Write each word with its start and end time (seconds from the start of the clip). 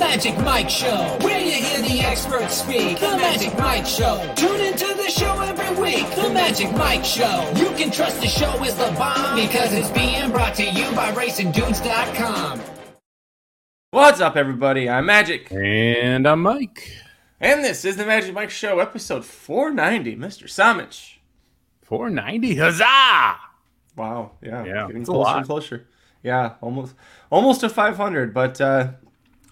Magic 0.00 0.36
Mike 0.38 0.70
Show, 0.70 1.18
where 1.20 1.38
you 1.38 1.52
hear 1.62 1.82
the 1.82 2.00
experts 2.00 2.54
speak. 2.62 2.98
The 2.98 3.16
Magic 3.18 3.56
Mike 3.58 3.86
Show. 3.86 4.32
Tune 4.34 4.60
into 4.60 4.86
the 4.86 5.08
show 5.10 5.38
every 5.40 5.80
week. 5.80 6.08
The 6.16 6.30
Magic 6.30 6.72
Mike 6.72 7.04
Show. 7.04 7.52
You 7.54 7.66
can 7.76 7.90
trust 7.90 8.18
the 8.20 8.26
show 8.26 8.50
is 8.64 8.74
the 8.76 8.92
bomb 8.98 9.36
because 9.36 9.74
it's 9.74 9.90
being 9.90 10.30
brought 10.30 10.54
to 10.54 10.64
you 10.64 10.90
by 10.96 11.12
RacingDudes.com. 11.12 12.60
What's 13.90 14.20
up, 14.20 14.36
everybody? 14.36 14.88
I'm 14.88 15.04
Magic. 15.04 15.52
And 15.52 16.26
I'm 16.26 16.42
Mike. 16.42 16.90
And 17.38 17.62
this 17.62 17.84
is 17.84 17.96
the 17.96 18.06
Magic 18.06 18.32
Mike 18.34 18.50
Show, 18.50 18.78
episode 18.78 19.24
490. 19.24 20.16
Mr. 20.16 20.44
Somich. 20.44 21.16
490. 21.82 22.56
Huzzah! 22.56 23.36
Wow. 23.96 24.32
Yeah. 24.42 24.64
Yeah, 24.64 24.86
Getting 24.86 25.02
it's 25.02 25.10
a 25.10 25.12
closer 25.12 25.24
lot. 25.28 25.36
and 25.36 25.46
closer. 25.46 25.86
Yeah. 26.22 26.54
Almost 26.62 26.94
almost 27.30 27.60
to 27.60 27.68
500. 27.68 28.32
But 28.32 28.60
uh, 28.60 28.92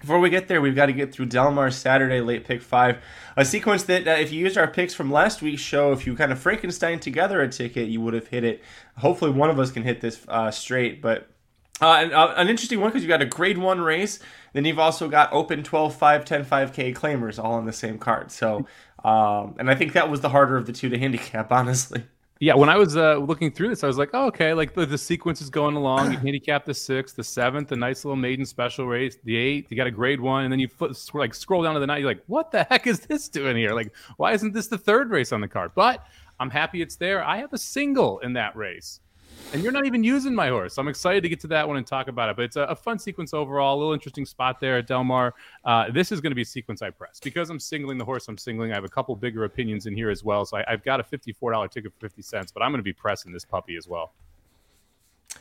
before 0.01 0.19
we 0.19 0.31
get 0.31 0.49
there, 0.49 0.61
we've 0.61 0.77
got 0.77 0.87
to 0.87 0.93
get 0.93 1.13
through 1.13 1.27
Del 1.27 1.51
Mar's 1.51 1.77
Saturday 1.77 2.21
late 2.21 2.45
pick 2.45 2.63
five. 2.63 2.99
A 3.37 3.45
sequence 3.45 3.83
that, 3.85 4.07
uh, 4.07 4.13
if 4.13 4.33
you 4.33 4.41
used 4.41 4.57
our 4.57 4.69
picks 4.69 4.95
from 4.95 5.11
last 5.11 5.43
week's 5.43 5.63
show, 5.63 5.93
if 5.93 6.07
you 6.07 6.15
kind 6.15 6.33
of 6.33 6.39
Frankenstein 6.39 7.01
together 7.01 7.41
a 7.41 7.49
ticket, 7.49 7.89
you 7.89 8.01
would 8.01 8.15
have 8.15 8.29
hit 8.29 8.45
it. 8.45 8.63
Hopefully, 8.99 9.31
one 9.31 9.51
of 9.51 9.59
us 9.59 9.71
can 9.71 9.83
hit 9.83 10.01
this 10.01 10.25
uh, 10.29 10.51
straight. 10.51 11.03
But 11.03 11.29
uh, 11.81 12.05
an, 12.05 12.13
uh, 12.13 12.35
an 12.37 12.49
interesting 12.49 12.81
one 12.81 12.91
because 12.91 13.03
you've 13.03 13.09
got 13.09 13.23
a 13.23 13.27
grade 13.27 13.59
one 13.59 13.81
race, 13.81 14.19
then 14.53 14.65
you've 14.65 14.79
also 14.79 15.09
got 15.09 15.33
open 15.33 15.63
12, 15.63 15.95
5, 15.95 16.25
10, 16.25 16.45
5K 16.45 16.95
claimers 16.95 17.43
all 17.43 17.55
on 17.55 17.67
the 17.67 17.73
same 17.73 17.99
card. 17.99 18.31
So, 18.31 18.67
um, 19.05 19.55
and 19.59 19.71
I 19.71 19.75
think 19.75 19.93
that 19.93 20.11
was 20.11 20.21
the 20.21 20.31
harder 20.31 20.57
of 20.57 20.67
the 20.67 20.73
two 20.73 20.89
to 20.89 20.99
handicap, 20.99 21.53
honestly. 21.53 22.05
Yeah, 22.41 22.55
when 22.55 22.69
I 22.69 22.77
was 22.77 22.97
uh, 22.97 23.17
looking 23.17 23.51
through 23.51 23.71
this, 23.71 23.83
I 23.83 23.89
was 23.89 23.99
like, 23.99 24.11
oh, 24.13 24.27
okay, 24.27 24.55
like 24.55 24.73
the, 24.73 24.87
the 24.87 24.99
sequence 24.99 25.41
is 25.41 25.51
going 25.51 25.75
along. 25.75 26.13
You 26.13 26.19
handicap 26.25 26.65
the 26.65 26.75
sixth, 26.75 27.17
the 27.17 27.25
seventh, 27.25 27.69
the 27.69 27.77
nice 27.77 28.05
little 28.05 28.17
maiden 28.17 28.47
special 28.47 28.87
race, 28.87 29.19
the 29.25 29.37
eighth, 29.37 29.71
you 29.71 29.77
got 29.77 29.89
a 29.89 29.91
grade 29.91 30.21
one, 30.21 30.45
and 30.45 30.53
then 30.53 30.61
you 30.61 30.69
foot, 30.69 30.97
like 31.15 31.35
scroll 31.35 31.63
down 31.65 31.75
to 31.75 31.81
the 31.81 31.87
nine. 31.87 32.01
You're 32.01 32.11
like, 32.11 32.23
what 32.27 32.53
the 32.53 32.63
heck 32.65 32.87
is 32.87 33.01
this 33.01 33.29
doing 33.29 33.57
here? 33.57 33.75
Like, 33.75 33.93
why 34.19 34.33
isn't 34.33 34.53
this 34.53 34.69
the 34.69 34.79
third 34.79 35.11
race 35.11 35.33
on 35.33 35.41
the 35.41 35.49
card? 35.49 35.73
But 35.75 36.07
I'm 36.39 36.51
happy 36.51 36.81
it's 36.81 36.97
there. 36.97 37.25
I 37.25 37.39
have 37.39 37.53
a 37.53 37.59
single 37.59 38.21
in 38.21 38.35
that 38.35 38.55
race. 38.55 39.01
And 39.53 39.63
you're 39.63 39.73
not 39.73 39.87
even 39.87 40.05
using 40.05 40.35
my 40.35 40.49
horse. 40.49 40.77
I'm 40.77 40.89
excited 40.89 41.23
to 41.23 41.29
get 41.29 41.41
to 41.41 41.47
that 41.49 41.67
one 41.67 41.79
and 41.79 41.87
talk 41.87 42.09
about 42.09 42.29
it. 42.29 42.37
But 42.37 42.45
it's 42.47 42.57
a, 42.57 42.63
a 42.63 42.77
fun 42.77 42.99
sequence 42.99 43.33
overall, 43.33 43.77
a 43.77 43.79
little 43.79 43.95
interesting 43.95 44.27
spot 44.27 44.61
there 44.61 44.79
at 44.79 44.87
Del 44.87 45.05
Mar. 45.05 45.35
Uh, 45.65 45.91
this 45.91 46.13
is 46.13 46.21
going 46.21 46.31
to 46.31 46.37
be 46.37 46.43
a 46.43 46.47
sequence 46.47 46.83
I 46.83 46.91
press 46.91 47.19
because 47.19 47.49
I'm 47.49 47.59
singling 47.59 47.97
the 47.97 48.05
horse 48.05 48.29
I'm 48.29 48.37
singling. 48.37 48.73
I 48.73 48.75
have 48.75 48.85
a 48.85 48.89
couple 48.89 49.17
bigger 49.17 49.45
opinions 49.45 49.87
in 49.87 49.95
here 49.95 50.11
as 50.11 50.23
well. 50.23 50.45
So 50.45 50.59
I, 50.59 50.65
I've 50.69 50.85
got 50.85 51.01
a 51.01 51.03
$54 51.03 51.71
ticket 51.71 51.93
for 51.93 52.01
50 52.01 52.23
cents, 52.23 52.53
but 52.53 52.63
I'm 52.63 52.71
going 52.71 52.81
to 52.81 52.85
be 52.85 52.93
pressing 52.93 53.33
this 53.33 53.45
puppy 53.45 53.77
as 53.77 53.89
well. 53.89 54.13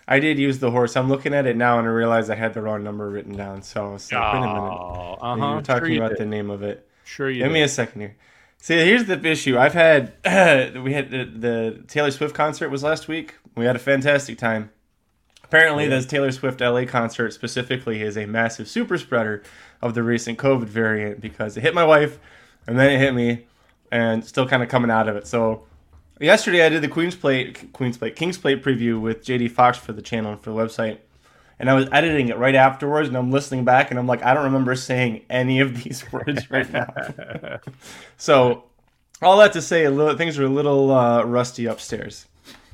I 0.08 0.20
did 0.20 0.40
use 0.40 0.60
the 0.60 0.72
horse. 0.72 0.96
I'm 0.96 1.10
looking 1.10 1.34
at 1.34 1.46
it 1.46 1.58
now 1.58 1.80
and 1.80 1.88
I 1.88 1.92
realize 1.92 2.30
I 2.30 2.36
had 2.36 2.54
the 2.54 2.62
wrong 2.62 2.84
number 2.84 3.10
written 3.10 3.36
down. 3.36 3.62
So 3.62 3.88
I 3.88 3.90
was 3.94 4.12
like, 4.12 4.34
wait 4.34 4.40
a 4.40 4.42
minute. 4.42 4.54
Oh, 4.56 5.18
uh-huh. 5.20 5.36
You 5.36 5.56
were 5.56 5.62
talking 5.62 5.82
sure 5.82 5.90
you 5.90 6.00
about 6.00 6.10
did. 6.12 6.20
the 6.20 6.26
name 6.26 6.50
of 6.50 6.64
it. 6.64 6.88
Sure 7.04 7.30
you 7.30 7.44
Give 7.44 7.52
me 7.52 7.62
a 7.62 7.68
second 7.68 8.02
here. 8.02 8.16
See, 8.60 8.76
here's 8.76 9.06
the 9.06 9.24
issue. 9.26 9.58
I've 9.58 9.74
had 9.74 10.14
we 10.84 10.94
had 10.94 11.12
the, 11.12 11.26
the 11.26 11.84
Taylor 11.88 12.12
Swift 12.12 12.34
concert 12.34 12.70
was 12.70 12.84
last 12.84 13.08
week. 13.08 13.36
We 13.58 13.66
had 13.66 13.76
a 13.76 13.80
fantastic 13.80 14.38
time. 14.38 14.72
Apparently, 15.44 15.88
this 15.88 16.06
Taylor 16.06 16.32
Swift 16.32 16.62
LA 16.62 16.86
concert 16.86 17.34
specifically 17.34 18.02
is 18.02 18.18
a 18.18 18.26
massive 18.26 18.68
super 18.68 18.98
spreader 18.98 19.44
of 19.82 19.94
the 19.94 20.04
recent 20.04 20.38
COVID 20.38 20.66
variant 20.66 21.22
because 21.22 21.58
it 21.58 21.62
hit 21.62 21.74
my 21.74 21.86
wife 21.86 22.20
and 22.68 22.78
then 22.78 22.92
it 22.92 23.00
hit 23.00 23.14
me, 23.14 23.48
and 23.92 24.26
still 24.26 24.46
kind 24.46 24.62
of 24.62 24.68
coming 24.68 24.92
out 24.92 25.08
of 25.08 25.16
it. 25.16 25.26
So, 25.26 25.64
yesterday 26.20 26.66
I 26.66 26.70
did 26.70 26.82
the 26.82 26.90
Queen's 26.90 27.16
Plate, 27.16 27.72
Queen's 27.72 27.98
Plate, 27.98 28.16
King's 28.16 28.38
Plate 28.38 28.62
preview 28.62 29.00
with 29.00 29.24
JD 29.24 29.52
Fox 29.52 29.78
for 29.78 29.94
the 29.94 30.02
channel 30.02 30.34
and 30.34 30.42
for 30.42 30.52
the 30.52 30.56
website 30.58 31.00
and 31.60 31.70
I 31.70 31.74
was 31.74 31.88
editing 31.92 32.30
it 32.30 32.38
right 32.38 32.56
afterwards, 32.56 33.08
and 33.08 33.18
I'm 33.18 33.32
listening 33.32 33.66
back, 33.66 33.90
and 33.90 34.00
I'm 34.00 34.08
like, 34.08 34.24
I 34.24 34.34
don't 34.34 34.46
remember 34.46 34.76
saying 34.76 35.26
any 35.30 35.60
of 35.60 35.84
these 35.84 36.04
words 36.12 36.50
right 36.52 36.72
now. 36.72 36.94
so, 38.18 38.66
all 39.22 39.38
that 39.38 39.54
to 39.54 39.62
say, 39.62 39.86
a 39.86 39.92
little 39.92 40.16
things 40.16 40.38
are 40.38 40.46
a 40.46 40.50
little 40.50 40.92
uh, 40.92 41.24
rusty 41.24 41.66
upstairs. 41.66 42.28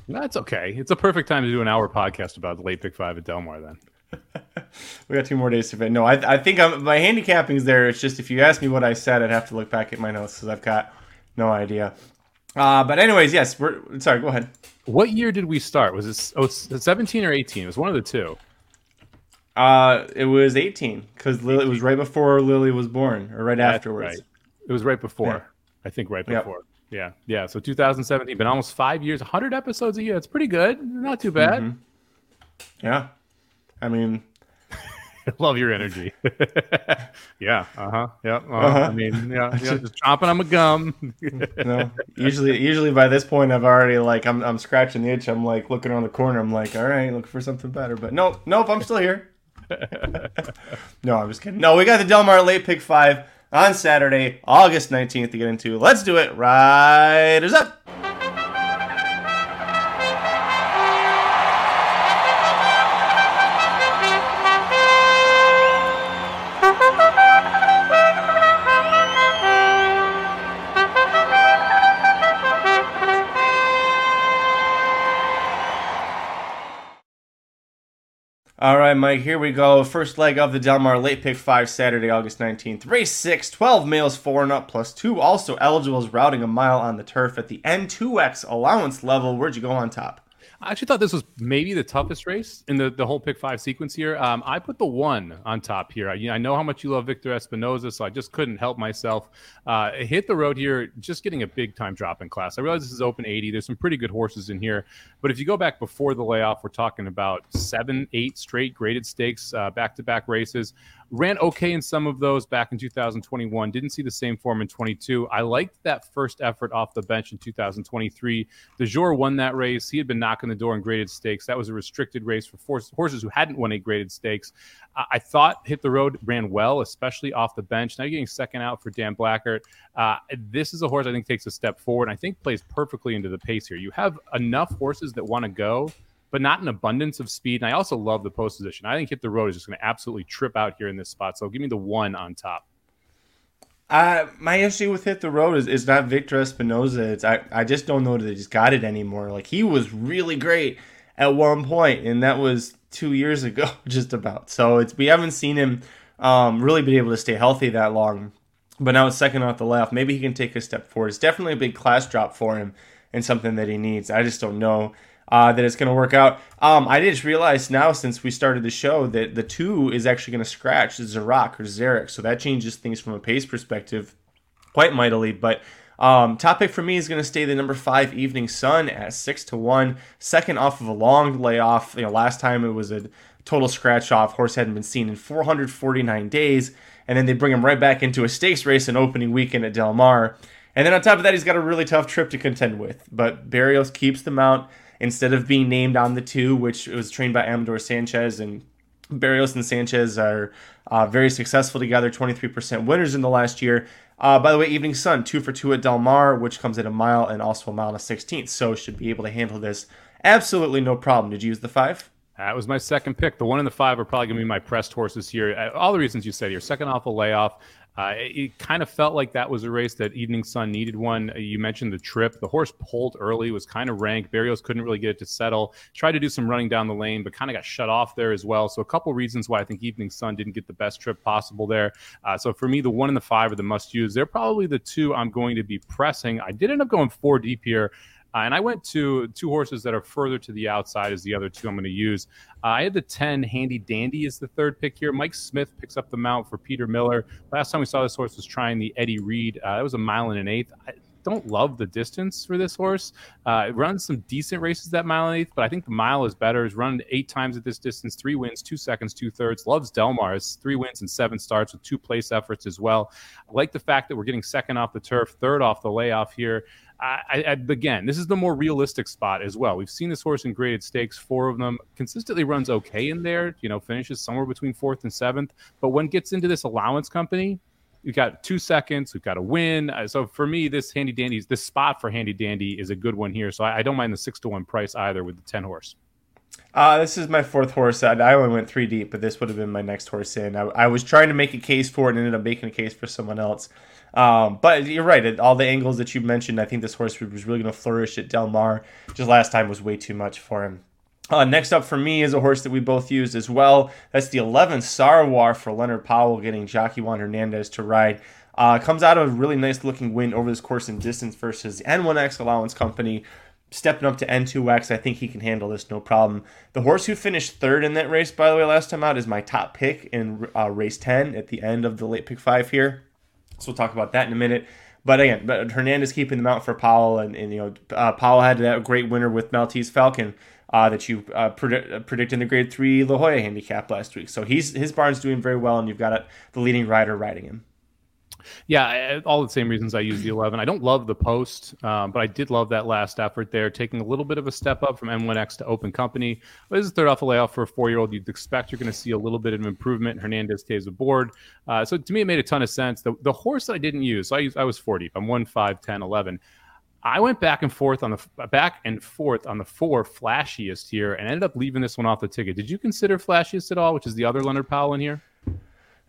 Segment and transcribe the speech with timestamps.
[0.08, 0.74] That's okay.
[0.76, 3.24] It's a perfect time to do an hour podcast about the late pick five at
[3.24, 3.78] Del Mar then.
[5.08, 5.92] We got two more days to fit.
[5.92, 7.88] No, I, I think I'm, my handicapping's there.
[7.88, 9.98] It's just if you ask me what I said, I'd have to look back at
[9.98, 10.92] my notes because I've got
[11.36, 11.94] no idea.
[12.56, 14.20] Uh, but anyways, yes, we're sorry.
[14.20, 14.48] Go ahead.
[14.86, 15.94] What year did we start?
[15.94, 17.64] Was this oh, it's 17 or 18?
[17.64, 18.36] It was one of the two.
[19.56, 23.76] Uh, it was 18 because it was right before Lily was born, or right That's
[23.76, 24.16] afterwards.
[24.16, 24.20] right.
[24.68, 25.26] It was right before.
[25.28, 25.40] Yeah.
[25.84, 26.46] I think right Yep.
[26.90, 27.12] Yeah.
[27.26, 27.46] Yeah.
[27.46, 30.16] So 2017, been almost five years, 100 episodes a year.
[30.16, 30.80] It's pretty good.
[30.82, 31.62] Not too bad.
[31.62, 31.78] Mm-hmm.
[32.86, 33.08] Yeah,
[33.82, 34.22] I mean,
[35.38, 36.12] Love your energy.
[37.40, 37.66] yeah.
[37.76, 38.06] Uh huh.
[38.24, 38.44] Yep.
[38.48, 38.78] Uh, Uh-huh.
[38.80, 39.78] I mean, yeah, yeah.
[39.78, 41.14] Just chomping on my gum.
[41.64, 41.90] no.
[42.16, 45.28] Usually, usually by this point, I've already like I'm, I'm scratching the itch.
[45.28, 46.40] I'm like looking around the corner.
[46.40, 47.96] I'm like, all right, looking for something better.
[47.96, 49.30] But nope, nope, I'm still here.
[51.02, 51.58] no, I'm just kidding.
[51.60, 55.46] No, we got the Del Mar late pick five on Saturday, August 19th to get
[55.46, 55.78] into.
[55.78, 56.36] Let's do it.
[56.36, 57.80] Riders up.
[78.56, 79.82] All right, Mike, here we go.
[79.82, 82.88] First leg of the Del Mar late pick five, Saturday, August 19th.
[82.88, 85.18] Race six, 12 males, four and up, plus two.
[85.18, 89.36] Also eligible is routing a mile on the turf at the N2X allowance level.
[89.36, 90.23] Where'd you go on top?
[90.60, 93.60] I actually thought this was maybe the toughest race in the, the whole pick five
[93.60, 94.16] sequence here.
[94.16, 96.08] Um, I put the one on top here.
[96.08, 98.78] I, know, I know how much you love Victor Espinoza, so I just couldn't help
[98.78, 99.30] myself.
[99.66, 102.58] Uh, hit the road here, just getting a big time drop in class.
[102.58, 103.50] I realize this is open 80.
[103.50, 104.86] There's some pretty good horses in here.
[105.20, 109.04] But if you go back before the layoff, we're talking about seven, eight straight graded
[109.04, 110.74] stakes, back to back races.
[111.16, 113.70] Ran okay in some of those back in 2021.
[113.70, 115.28] Didn't see the same form in 22.
[115.28, 118.48] I liked that first effort off the bench in 2023.
[118.78, 119.88] De Jour won that race.
[119.88, 121.46] He had been knocking the door in graded stakes.
[121.46, 122.58] That was a restricted race for
[122.96, 124.52] horses who hadn't won a graded stakes.
[124.96, 127.96] I, thought Hit the Road ran well, especially off the bench.
[127.96, 129.60] Now you're getting second out for Dan Blacker.
[129.94, 130.16] Uh,
[130.50, 132.08] this is a horse I think takes a step forward.
[132.08, 133.76] I think plays perfectly into the pace here.
[133.76, 135.92] You have enough horses that want to go
[136.34, 137.62] but not an abundance of speed.
[137.62, 138.86] And I also love the post position.
[138.86, 141.08] I think Hit the Road is just going to absolutely trip out here in this
[141.08, 141.38] spot.
[141.38, 142.66] So give me the one on top.
[143.88, 147.12] Uh, my issue with Hit the Road is, is not Victor Espinoza.
[147.12, 149.30] It's I, I just don't know that he's got it anymore.
[149.30, 150.76] Like he was really great
[151.16, 154.50] at one point, and that was two years ago, just about.
[154.50, 155.82] So it's we haven't seen him
[156.18, 158.32] um, really be able to stay healthy that long.
[158.80, 159.92] But now it's second off the left.
[159.92, 161.10] Maybe he can take a step forward.
[161.10, 162.74] It's definitely a big class drop for him
[163.12, 164.10] and something that he needs.
[164.10, 164.94] I just don't know.
[165.28, 166.40] Uh, that it's going to work out.
[166.60, 170.32] Um, I just realized now since we started the show that the two is actually
[170.32, 174.14] going to scratch Zarak or Zarek, so that changes things from a pace perspective
[174.72, 175.32] quite mightily.
[175.32, 175.62] But
[175.98, 179.56] um, for me is going to stay the number five Evening Sun at six to
[179.56, 181.94] one, second off of a long layoff.
[181.96, 183.08] You know, last time it was a
[183.44, 184.34] total scratch off.
[184.34, 186.72] Horse hadn't been seen in 449 days,
[187.06, 189.72] and then they bring him right back into a stakes race in opening weekend at
[189.72, 190.36] Del Mar.
[190.76, 193.08] And then on top of that, he's got a really tough trip to contend with.
[193.12, 194.68] But Berrios keeps the mount
[195.00, 198.64] instead of being named on the two, which was trained by Amador Sanchez and
[199.10, 200.52] Berrios and Sanchez are
[200.86, 203.86] uh, very successful together, 23% winners in the last year.
[204.18, 206.86] Uh, by the way, Evening Sun, two for two at Del Mar, which comes at
[206.86, 208.48] a mile and also a mile and a 16th.
[208.48, 209.86] So should be able to handle this
[210.22, 211.30] absolutely no problem.
[211.30, 212.10] Did you use the five?
[212.36, 213.38] That was my second pick.
[213.38, 215.54] The one and the five are probably going to be my pressed horses here.
[215.54, 216.60] Uh, all the reasons you said here.
[216.60, 217.58] Second off a layoff.
[217.96, 220.96] Uh, it, it, kind of felt like that was a race that Evening Sun needed
[220.96, 221.30] one.
[221.30, 222.40] Uh, you mentioned the trip.
[222.40, 224.32] The horse pulled early, was kind of rank.
[224.32, 225.74] Berrios couldn't really get it to settle.
[225.94, 228.32] Tried to do some running down the lane, but kind of got shut off there
[228.32, 228.68] as well.
[228.68, 231.68] So a couple reasons why I think Evening Sun didn't get the best trip possible
[231.68, 231.92] there.
[232.24, 234.12] Uh, so for me, the one and the five are the must use.
[234.12, 236.40] They're probably the two I'm going to be pressing.
[236.40, 237.92] I did end up going four deep here.
[238.34, 241.34] Uh, and I went to two horses that are further to the outside as the
[241.34, 242.26] other two I'm going to use.
[242.64, 245.12] Uh, I had the 10 Handy Dandy is the third pick here.
[245.12, 247.26] Mike Smith picks up the mount for Peter Miller.
[247.52, 249.60] Last time we saw this horse was trying the Eddie Read.
[249.62, 250.72] Uh, that was a mile and an eighth.
[250.86, 250.92] I
[251.24, 253.12] don't love the distance for this horse.
[253.46, 256.24] Uh, it runs some decent races that mile and eighth, but I think the mile
[256.24, 256.64] is better.
[256.64, 259.66] It's run eight times at this distance, three wins, two seconds, two thirds.
[259.66, 260.34] Loves Del Mar.
[260.34, 263.10] It's three wins and seven starts with two place efforts as well.
[263.48, 266.34] I like the fact that we're getting second off the turf, third off the layoff
[266.34, 266.64] here.
[267.00, 269.76] I, I, again, this is the more realistic spot as well.
[269.76, 273.56] We've seen this horse in graded stakes, four of them consistently runs okay in there.
[273.60, 275.52] You know, finishes somewhere between fourth and seventh.
[275.80, 277.58] But when gets into this allowance company,
[278.04, 279.12] we've got two seconds.
[279.12, 279.90] We've got a win.
[279.90, 283.14] Uh, so for me, this handy dandy, this spot for handy dandy is a good
[283.14, 283.50] one here.
[283.50, 285.96] So I, I don't mind the six to one price either with the ten horse.
[286.74, 288.02] Uh, this is my fourth horse.
[288.02, 290.56] I, only went three deep, but this would have been my next horse in.
[290.56, 292.72] I, I was trying to make a case for it and ended up making a
[292.72, 293.68] case for someone else.
[294.12, 295.24] Um, but you're right.
[295.24, 297.78] At all the angles that you mentioned, I think this horse was really going to
[297.78, 298.84] flourish at Del Mar.
[299.14, 300.82] Just last time was way too much for him.
[301.30, 303.90] Uh, next up for me is a horse that we both used as well.
[304.12, 308.20] That's the 11th Sarawar for Leonard Powell, getting Jockey Juan Hernandez to ride.
[308.56, 311.78] Uh, comes out of a really nice looking win over this course in distance versus
[311.78, 313.24] the N1X Allowance Company.
[313.74, 316.44] Stepping up to N2X, I think he can handle this no problem.
[316.74, 319.26] The horse who finished third in that race, by the way, last time out, is
[319.26, 322.70] my top pick in uh, race 10 at the end of the late pick five
[322.70, 323.02] here.
[323.58, 324.68] So we'll talk about that in a minute.
[325.04, 328.42] But again, but Hernandez keeping them out for Powell, and, and you know uh, Powell
[328.42, 330.36] had that great winner with Maltese Falcon
[330.72, 334.14] uh, that you uh, predict, uh, predict in the Grade Three La Jolla handicap last
[334.14, 334.28] week.
[334.28, 337.64] So he's his barn's doing very well, and you've got the leading rider riding him.
[338.66, 340.60] Yeah, all the same reasons I use the 11.
[340.60, 344.00] I don't love the post, um, but I did love that last effort there, taking
[344.00, 346.40] a little bit of a step up from N1X to Open Company.
[346.68, 348.12] But this is third off a layoff for a four year old.
[348.12, 350.20] You'd expect you're going to see a little bit of improvement.
[350.20, 351.30] Hernandez stays aboard.
[351.68, 353.02] Uh, so to me, it made a ton of sense.
[353.02, 355.10] The, the horse I didn't use, so I, used, I was 40.
[355.14, 356.40] I'm 1, 5, 10, 11.
[357.04, 361.14] I went back and forth on the back and forth on the four flashiest here
[361.14, 362.56] and ended up leaving this one off the ticket.
[362.56, 365.22] Did you consider flashiest at all, which is the other Leonard Powell in here?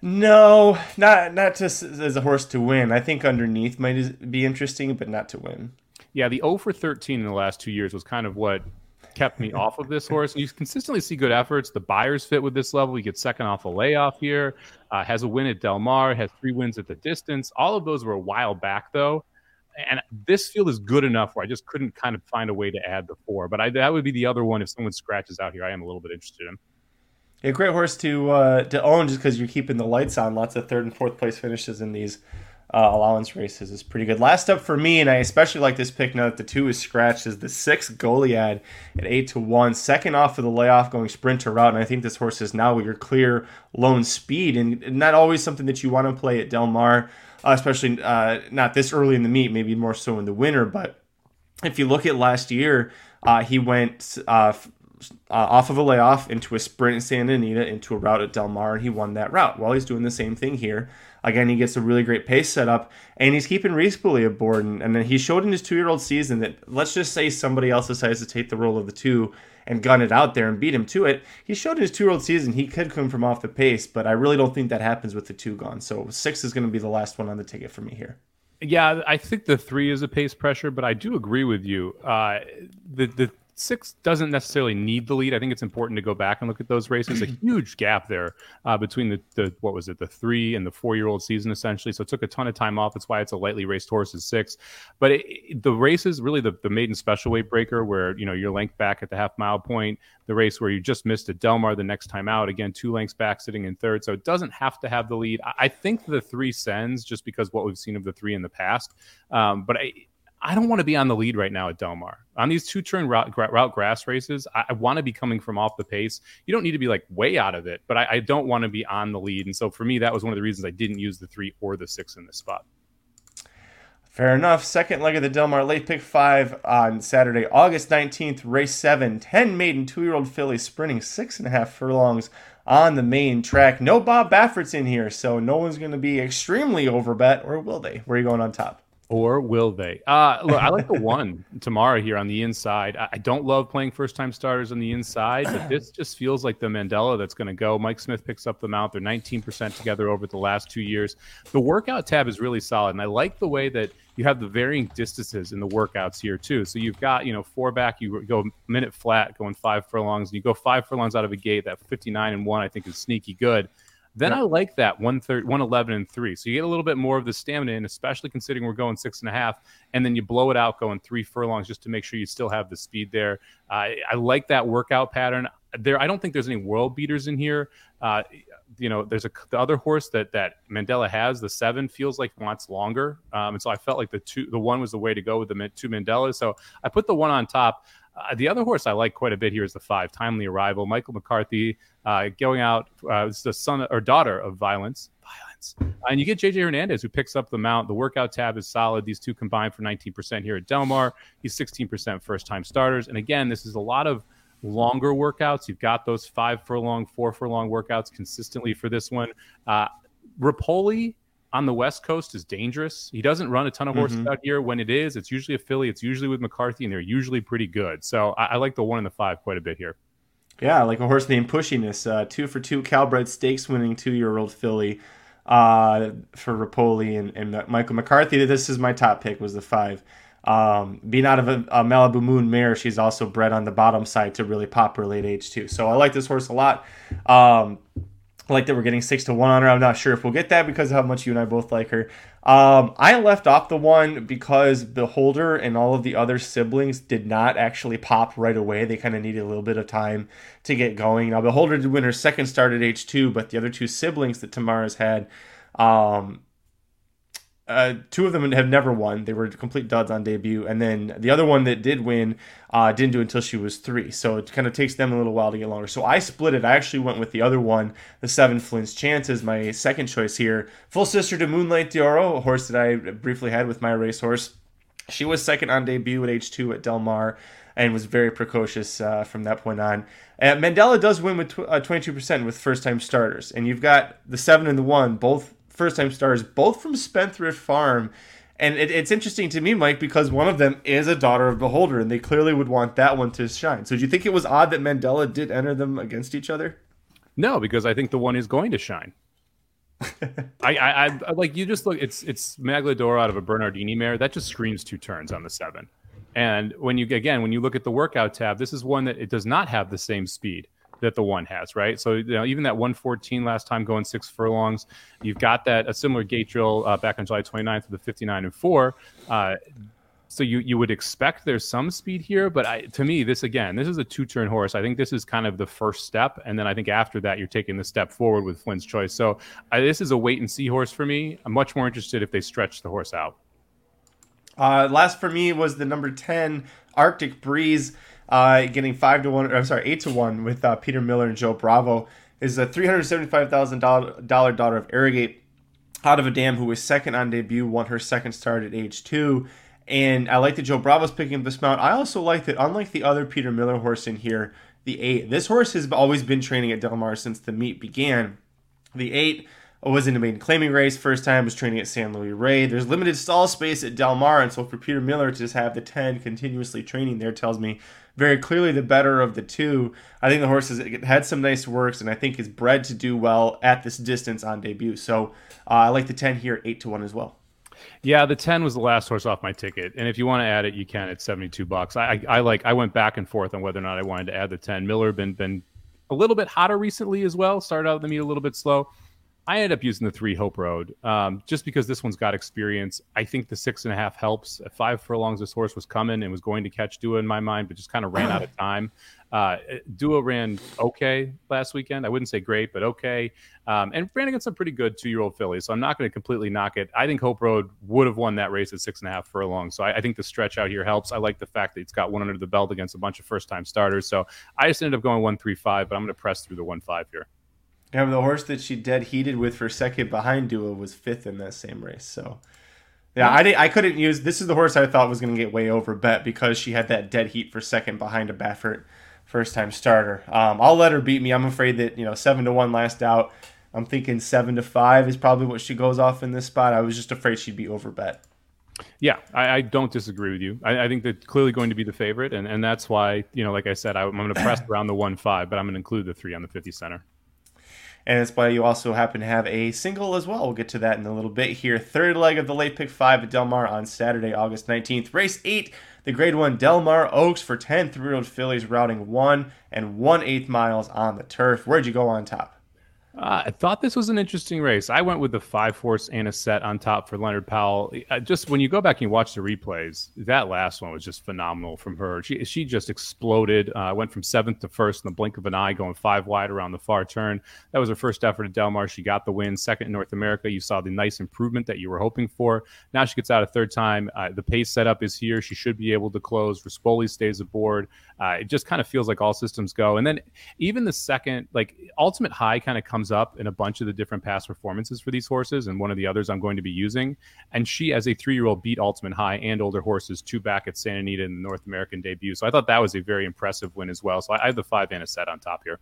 [0.06, 2.92] No, not not just as a horse to win.
[2.92, 5.72] I think underneath might be interesting, but not to win.
[6.14, 8.62] Yeah, the 0 for 13 in the last two years was kind of what
[9.16, 10.34] kept me off of this horse.
[10.34, 11.72] And you consistently see good efforts.
[11.72, 12.94] The Beyers fit with this level.
[12.94, 14.58] He gets second off a layoff here.
[14.92, 16.14] Uh, has a win at Del Mar.
[16.14, 17.52] Has three wins at the distance.
[17.56, 19.26] All of those were a while back though.
[19.90, 22.70] And this field is good enough where I just couldn't kind of find a way
[22.70, 23.48] to add the four.
[23.48, 25.66] But I, that would be the other one if someone scratches out here.
[25.66, 26.60] I am a little bit interested in.
[27.46, 30.34] A great horse to uh, to own just because you're keeping the lights on.
[30.34, 32.18] Lots of third and fourth place finishes in these
[32.74, 34.20] uh, allowance races is pretty good.
[34.20, 36.80] Last up for me, and I especially like this pick now that the two is
[36.80, 38.62] scratched, is the six Goliad
[38.98, 39.76] at eight to one.
[39.76, 42.74] Second off of the layoff, going sprinter route, and I think this horse is now
[42.74, 43.48] with your clear
[43.78, 47.12] lone speed, and not always something that you want to play at Del Mar,
[47.44, 50.66] uh, especially uh, not this early in the meet, maybe more so in the winter.
[50.66, 51.00] But
[51.64, 54.18] if you look at last year, uh, he went
[55.30, 58.34] uh, off of a layoff into a sprint in Santa Anita into a route at
[58.34, 59.60] Del Mar, and he won that route.
[59.60, 60.90] Well, he's doing the same thing here.
[61.24, 64.64] Again, he gets a really great pace set up, and he's keeping Bully aboard.
[64.64, 67.30] And, and then he showed in his two year old season that let's just say
[67.30, 69.34] somebody else decides to take the role of the two
[69.68, 71.24] and gun it out there and beat him to it.
[71.44, 73.88] He showed in his two year old season he could come from off the pace,
[73.88, 75.82] but I really don't think that happens with the two gone.
[75.82, 78.20] So six is going to be the last one on the ticket for me here.
[78.62, 81.96] Yeah, I think the three is a pace pressure, but I do agree with you.
[82.04, 82.40] Uh,
[82.94, 85.34] the the six doesn't necessarily need the lead.
[85.34, 87.22] I think it's important to go back and look at those races.
[87.22, 88.36] a huge gap there
[88.66, 91.52] uh, between the, the what was it, the three and the four year old season
[91.52, 91.94] essentially.
[91.94, 92.94] So it took a ton of time off.
[92.94, 94.58] That's why it's a lightly raced horse is six.
[95.00, 98.52] But it, the races really the, the maiden special weight breaker where you know you're
[98.52, 99.98] length back at the half mile point,
[100.28, 102.92] the race where you just missed at Del Mar the next time out again two
[102.92, 104.04] lengths back sitting in third.
[104.04, 105.40] So it doesn't have to have the lead.
[105.44, 108.42] I, I think the three sends just because what we've seen of the three in
[108.42, 108.94] the past.
[109.32, 109.94] Um, but I
[110.46, 112.20] I don't want to be on the lead right now at Del Mar.
[112.38, 115.58] On these two turn route, route, grass races, I, I, want to be coming from
[115.58, 116.22] off the pace.
[116.46, 118.62] You don't need to be like way out of it, but I, I, don't want
[118.62, 119.48] to be on the lead.
[119.48, 121.56] And so for me, that was one of the reasons I didn't use the three
[121.62, 122.64] or the six in this spot.
[124.04, 124.64] Fair enough.
[124.64, 129.20] Second leg of the Del Mar late pick five on Saturday, August 19th, race seven.
[129.20, 132.30] 10 maiden two year old fillies sprinting six and a half furlongs
[132.68, 133.82] on the main track.
[133.82, 137.80] No Bob Baffert's in here, so no one's going to be extremely overbet, or will
[137.80, 138.04] they?
[138.06, 138.85] Where are you going on top?
[139.08, 140.02] Or will they?
[140.08, 142.98] Uh, look, I like the one tomorrow here on the inside.
[142.98, 146.60] I don't love playing first time starters on the inside, but this just feels like
[146.60, 147.78] the Mandella that's going to go.
[147.78, 148.92] Mike Smith picks up the mount.
[148.94, 151.18] They're 19% together over the last two years.
[151.52, 152.92] The workout tab is really solid.
[152.92, 156.38] And I like the way that you have the varying distances in the workouts here,
[156.38, 156.66] too.
[156.66, 160.36] So you've got, you know, four back, you go minute flat going five furlongs, and
[160.36, 161.66] you go five furlongs out of a gate.
[161.66, 163.70] That 59 and one, I think, is sneaky good.
[164.16, 166.36] Then I like that 111 and three.
[166.36, 168.96] So you get a little bit more of the stamina in, especially considering we're going
[168.96, 169.60] six and a half.
[169.94, 172.50] And then you blow it out going three furlongs just to make sure you still
[172.50, 173.40] have the speed there.
[173.70, 175.48] Uh, I like that workout pattern.
[175.78, 177.70] There, I don't think there's any world beaters in here.
[178.02, 178.24] Uh,
[178.78, 182.32] you know, there's a the other horse that that Mandella has, the seven, feels like
[182.40, 185.14] wants longer, um, and so I felt like the two, the one was the way
[185.14, 186.36] to go with the two Mandellas.
[186.36, 187.86] So I put the one on top.
[188.16, 190.86] Uh, the other horse I like quite a bit here is the five, Timely Arrival.
[190.86, 195.10] Michael McCarthy uh, going out, uh, the son or daughter of violence.
[195.22, 195.76] Violence.
[195.82, 197.88] Uh, and you get JJ Hernandez, who picks up the mount.
[197.88, 199.06] The workout tab is solid.
[199.06, 201.14] These two combined for 19% here at Del Mar.
[201.42, 203.08] He's 16% first time starters.
[203.08, 204.24] And again, this is a lot of
[204.64, 205.68] longer workouts.
[205.68, 209.30] You've got those five furlong, four furlong workouts consistently for this one.
[209.68, 209.88] Uh,
[210.40, 211.16] Repole
[211.56, 213.10] on the West Coast is dangerous.
[213.14, 214.28] He doesn't run a ton of horses mm-hmm.
[214.28, 214.62] out here.
[214.62, 215.88] When it is, it's usually a filly.
[215.88, 218.04] It's usually with McCarthy, and they're usually pretty good.
[218.04, 219.96] So I, I like the one and the five quite a bit here.
[220.62, 222.12] Yeah, like a horse named Pushiness.
[222.12, 225.00] Uh, two for two Calbred Stakes winning two year old filly
[225.46, 228.44] uh, for Repole and, and Michael McCarthy.
[228.44, 230.04] This is my top pick, was the five.
[230.44, 234.06] Um, being out of a, a, Malibu Moon mare, she's also bred on the bottom
[234.06, 235.68] side to really pop her late age too.
[235.68, 236.86] So I like this horse a lot.
[237.26, 237.80] Um,
[238.50, 239.70] like that we're getting six to one on her.
[239.70, 241.72] I'm not sure if we'll get that because of how much you and I both
[241.72, 242.10] like her.
[242.44, 247.26] Um, I left off the one because Beholder and all of the other siblings did
[247.26, 248.86] not actually pop right away.
[248.86, 250.30] They kind of needed a little bit of time
[250.64, 251.32] to get going.
[251.32, 254.40] Now Beholder did win her second start at age two, but the other two siblings
[254.42, 255.28] that Tamara's had,
[255.76, 256.42] um,
[257.68, 259.26] uh, two of them have never won.
[259.26, 262.36] They were complete duds on debut, and then the other one that did win
[262.70, 264.12] uh, didn't do until she was three.
[264.12, 265.88] So it kind of takes them a little while to get longer.
[265.88, 266.64] So I split it.
[266.64, 270.70] I actually went with the other one, the seven Flynn's Chances, my second choice here.
[270.90, 274.56] Full sister to Moonlight D'Oro, a horse that I briefly had with my racehorse.
[275.10, 277.38] She was second on debut at age two at Del Mar
[277.76, 280.06] and was very precocious uh, from that point on.
[280.42, 284.38] Mandella does win with tw- 22% uh, with first time starters, and you've got the
[284.38, 288.12] seven and the one both first time stars, both from Spendthrift Farm.
[288.58, 291.60] And it, it's interesting to me, Mike, because one of them is a daughter of
[291.60, 293.86] Beholder, and they clearly would want that one to shine.
[293.86, 296.78] So do you think it was odd that Mandella did enter them against each other?
[297.36, 299.12] No, because I think the one is going to shine.
[300.62, 301.98] I, I, I, like you just look.
[302.02, 305.50] It's it's Maglador out of a Bernardini mare that just screams two turns on the
[305.50, 305.88] seven.
[306.36, 309.18] And when you again when you look at the workout tab, this is one that
[309.18, 310.68] it does not have the same speed
[311.02, 312.00] that the one has, right?
[312.00, 314.88] So you know, even that 114 last time going six furlongs,
[315.22, 318.46] you've got that a similar gate drill uh, back on July 29th with the 59
[318.46, 318.96] and four.
[319.30, 319.56] Uh,
[320.28, 323.76] so you you would expect there's some speed here, but I, to me, this again,
[323.76, 324.76] this is a two turn horse.
[324.76, 327.38] I think this is kind of the first step, and then I think after that,
[327.38, 329.14] you're taking the step forward with Flynn's choice.
[329.14, 329.40] So
[329.72, 331.38] uh, this is a wait and see horse for me.
[331.46, 333.38] I'm much more interested if they stretch the horse out.
[334.58, 337.94] Uh, last for me was the number 10 Arctic Breeze
[338.30, 339.54] uh, getting five to one.
[339.54, 342.08] I'm sorry, eight to one with uh, Peter Miller and Joe Bravo.
[342.42, 345.42] Is a three hundred seventy-five thousand dollar daughter of Arrogate,
[346.04, 349.04] out of a dam, who was second on debut, won her second start at age
[349.04, 349.48] two.
[349.88, 351.80] And I like that Joe Bravo's picking up this mount.
[351.80, 354.54] I also like that, unlike the other Peter Miller horse in here,
[354.84, 355.30] the eight.
[355.30, 358.38] This horse has always been training at Del Mar since the meet began.
[358.94, 359.48] The eight
[359.84, 360.98] was in the maiden claiming race.
[360.98, 362.66] First time was training at San Luis Rey.
[362.66, 365.76] There's limited stall space at Del Mar, and so for Peter Miller to just have
[365.76, 367.80] the 10 continuously training there tells me
[368.18, 369.94] very clearly the better of the two.
[370.22, 372.94] I think the horse has had some nice works, and I think is bred to
[372.94, 374.96] do well at this distance on debut.
[374.96, 375.34] So
[375.68, 377.38] uh, I like the 10 here, 8 to 1 as well.
[378.02, 379.94] Yeah, the 10 was the last horse off my ticket.
[379.98, 381.10] And if you want to add it, you can.
[381.10, 381.96] It's 72 bucks.
[381.96, 384.28] I, I, I like I went back and forth on whether or not I wanted
[384.28, 384.88] to add the 10.
[384.88, 385.62] Miller been been
[386.10, 387.60] a little bit hotter recently as well.
[387.60, 388.90] Started out the meet a little bit slow.
[389.48, 393.02] I ended up using the three Hope Road um, just because this one's got experience.
[393.16, 394.60] I think the six and a half helps.
[394.66, 397.40] At five furlongs, this horse was coming and was going to catch Dua in my
[397.40, 398.92] mind, but just kind of ran out of time.
[399.32, 399.58] Uh,
[399.98, 402.08] Dua ran okay last weekend.
[402.08, 403.32] I wouldn't say great, but okay.
[403.68, 405.66] Um, and ran against some pretty good two year old fillies.
[405.66, 406.90] So I'm not going to completely knock it.
[406.96, 409.76] I think Hope Road would have won that race at six and a half furlongs.
[409.76, 411.12] So I, I, think the stretch out here helps.
[411.12, 413.26] I like the fact that it's got one under the belt against a bunch of
[413.26, 414.08] first time starters.
[414.08, 414.26] So
[414.58, 416.64] I just ended up going one three five, but I'm going to press through the
[416.64, 417.28] one five here.
[417.96, 421.38] Yeah, the horse that she dead heated with for second behind Dua was fifth in
[421.38, 422.04] that same race.
[422.04, 422.40] So,
[423.16, 424.20] yeah, I did, I couldn't use.
[424.20, 426.74] This is the horse I thought was going to get way over bet because she
[426.74, 428.84] had that dead heat for second behind a Baffert
[429.24, 430.26] first time starter.
[430.28, 431.32] Um, I'll let her beat me.
[431.32, 433.32] I'm afraid that you know seven to one last out.
[433.74, 436.74] I'm thinking seven to five is probably what she goes off in this spot.
[436.74, 438.26] I was just afraid she'd be over bet.
[439.00, 440.60] Yeah, I, I, don't disagree with you.
[440.66, 443.46] I, I, think they're clearly going to be the favorite, and, and that's why you
[443.46, 445.64] know, like I said, I, am going to press around the one five, but I'm
[445.64, 447.06] going to include the three on the 50 center
[448.08, 450.44] and it's why you also happen to have a single as well.
[450.44, 451.80] We'll get to that in a little bit here.
[451.80, 455.14] Third leg of the late pick five at Del Mar on Saturday, August 19th.
[455.14, 459.08] Race eight, the grade one Del Mar Oaks for 10 three year old fillies routing
[459.08, 461.66] one and one eighth miles on the turf.
[461.66, 462.55] Where'd you go on top?
[463.18, 464.90] Uh, I thought this was an interesting race.
[464.90, 467.94] I went with the five force and a set on top for Leonard Powell.
[468.24, 471.24] Just when you go back and you watch the replays, that last one was just
[471.24, 472.22] phenomenal from her.
[472.24, 473.72] She she just exploded.
[473.74, 476.52] Uh, went from seventh to first in the blink of an eye, going five wide
[476.52, 477.40] around the far turn.
[477.72, 478.86] That was her first effort at Del Mar.
[478.90, 479.56] She got the win.
[479.56, 482.66] Second in North America, you saw the nice improvement that you were hoping for.
[482.94, 484.10] Now she gets out a third time.
[484.14, 485.42] Uh, the pace setup is here.
[485.42, 486.64] She should be able to close.
[486.64, 487.88] Rispoli stays aboard.
[488.20, 489.98] Uh, it just kind of feels like all systems go.
[489.98, 490.20] And then
[490.60, 493.88] even the second, like Ultimate High, kind of comes comes up in a bunch of
[493.88, 496.62] the different past performances for these horses, and one of the others I'm going to
[496.62, 497.16] be using.
[497.52, 500.68] And she, as a three year old, beat Ultimate High and older horses two back
[500.68, 502.34] at Santa Anita in the North American debut.
[502.34, 504.22] So I thought that was a very impressive win as well.
[504.22, 505.80] So I have the five Anisette on top here.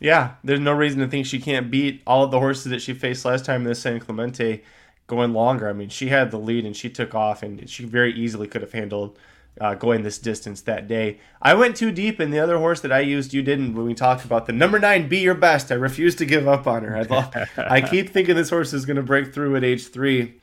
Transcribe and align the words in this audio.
Yeah, 0.00 0.34
there's 0.44 0.60
no 0.60 0.72
reason 0.72 1.00
to 1.00 1.08
think 1.08 1.26
she 1.26 1.40
can't 1.40 1.70
beat 1.70 2.02
all 2.06 2.24
of 2.24 2.30
the 2.30 2.38
horses 2.38 2.70
that 2.70 2.82
she 2.82 2.94
faced 2.94 3.24
last 3.24 3.44
time 3.44 3.62
in 3.62 3.68
the 3.68 3.74
San 3.74 4.00
Clemente 4.00 4.62
going 5.06 5.32
longer. 5.32 5.68
I 5.68 5.72
mean, 5.72 5.88
she 5.88 6.08
had 6.08 6.30
the 6.30 6.38
lead 6.38 6.64
and 6.64 6.76
she 6.76 6.90
took 6.90 7.14
off, 7.14 7.42
and 7.42 7.68
she 7.68 7.84
very 7.84 8.12
easily 8.12 8.48
could 8.48 8.62
have 8.62 8.72
handled 8.72 9.18
uh, 9.60 9.74
going 9.74 10.02
this 10.02 10.18
distance 10.18 10.60
that 10.62 10.86
day. 10.86 11.18
I 11.40 11.54
went 11.54 11.76
too 11.76 11.90
deep, 11.90 12.20
and 12.20 12.32
the 12.32 12.38
other 12.38 12.58
horse 12.58 12.80
that 12.80 12.92
I 12.92 13.00
used, 13.00 13.32
you 13.32 13.42
didn't. 13.42 13.74
When 13.74 13.86
we 13.86 13.94
talked 13.94 14.24
about 14.24 14.46
the 14.46 14.52
number 14.52 14.78
nine, 14.78 15.08
be 15.08 15.18
your 15.18 15.34
best. 15.34 15.72
I 15.72 15.76
refuse 15.76 16.14
to 16.16 16.26
give 16.26 16.46
up 16.46 16.66
on 16.66 16.84
her. 16.84 16.96
I, 16.96 17.02
love, 17.02 17.34
I 17.56 17.80
keep 17.90 18.10
thinking 18.10 18.36
this 18.36 18.50
horse 18.50 18.72
is 18.72 18.84
going 18.84 18.96
to 18.96 19.02
break 19.02 19.32
through 19.32 19.56
at 19.56 19.64
age 19.64 19.88
three. 19.88 20.40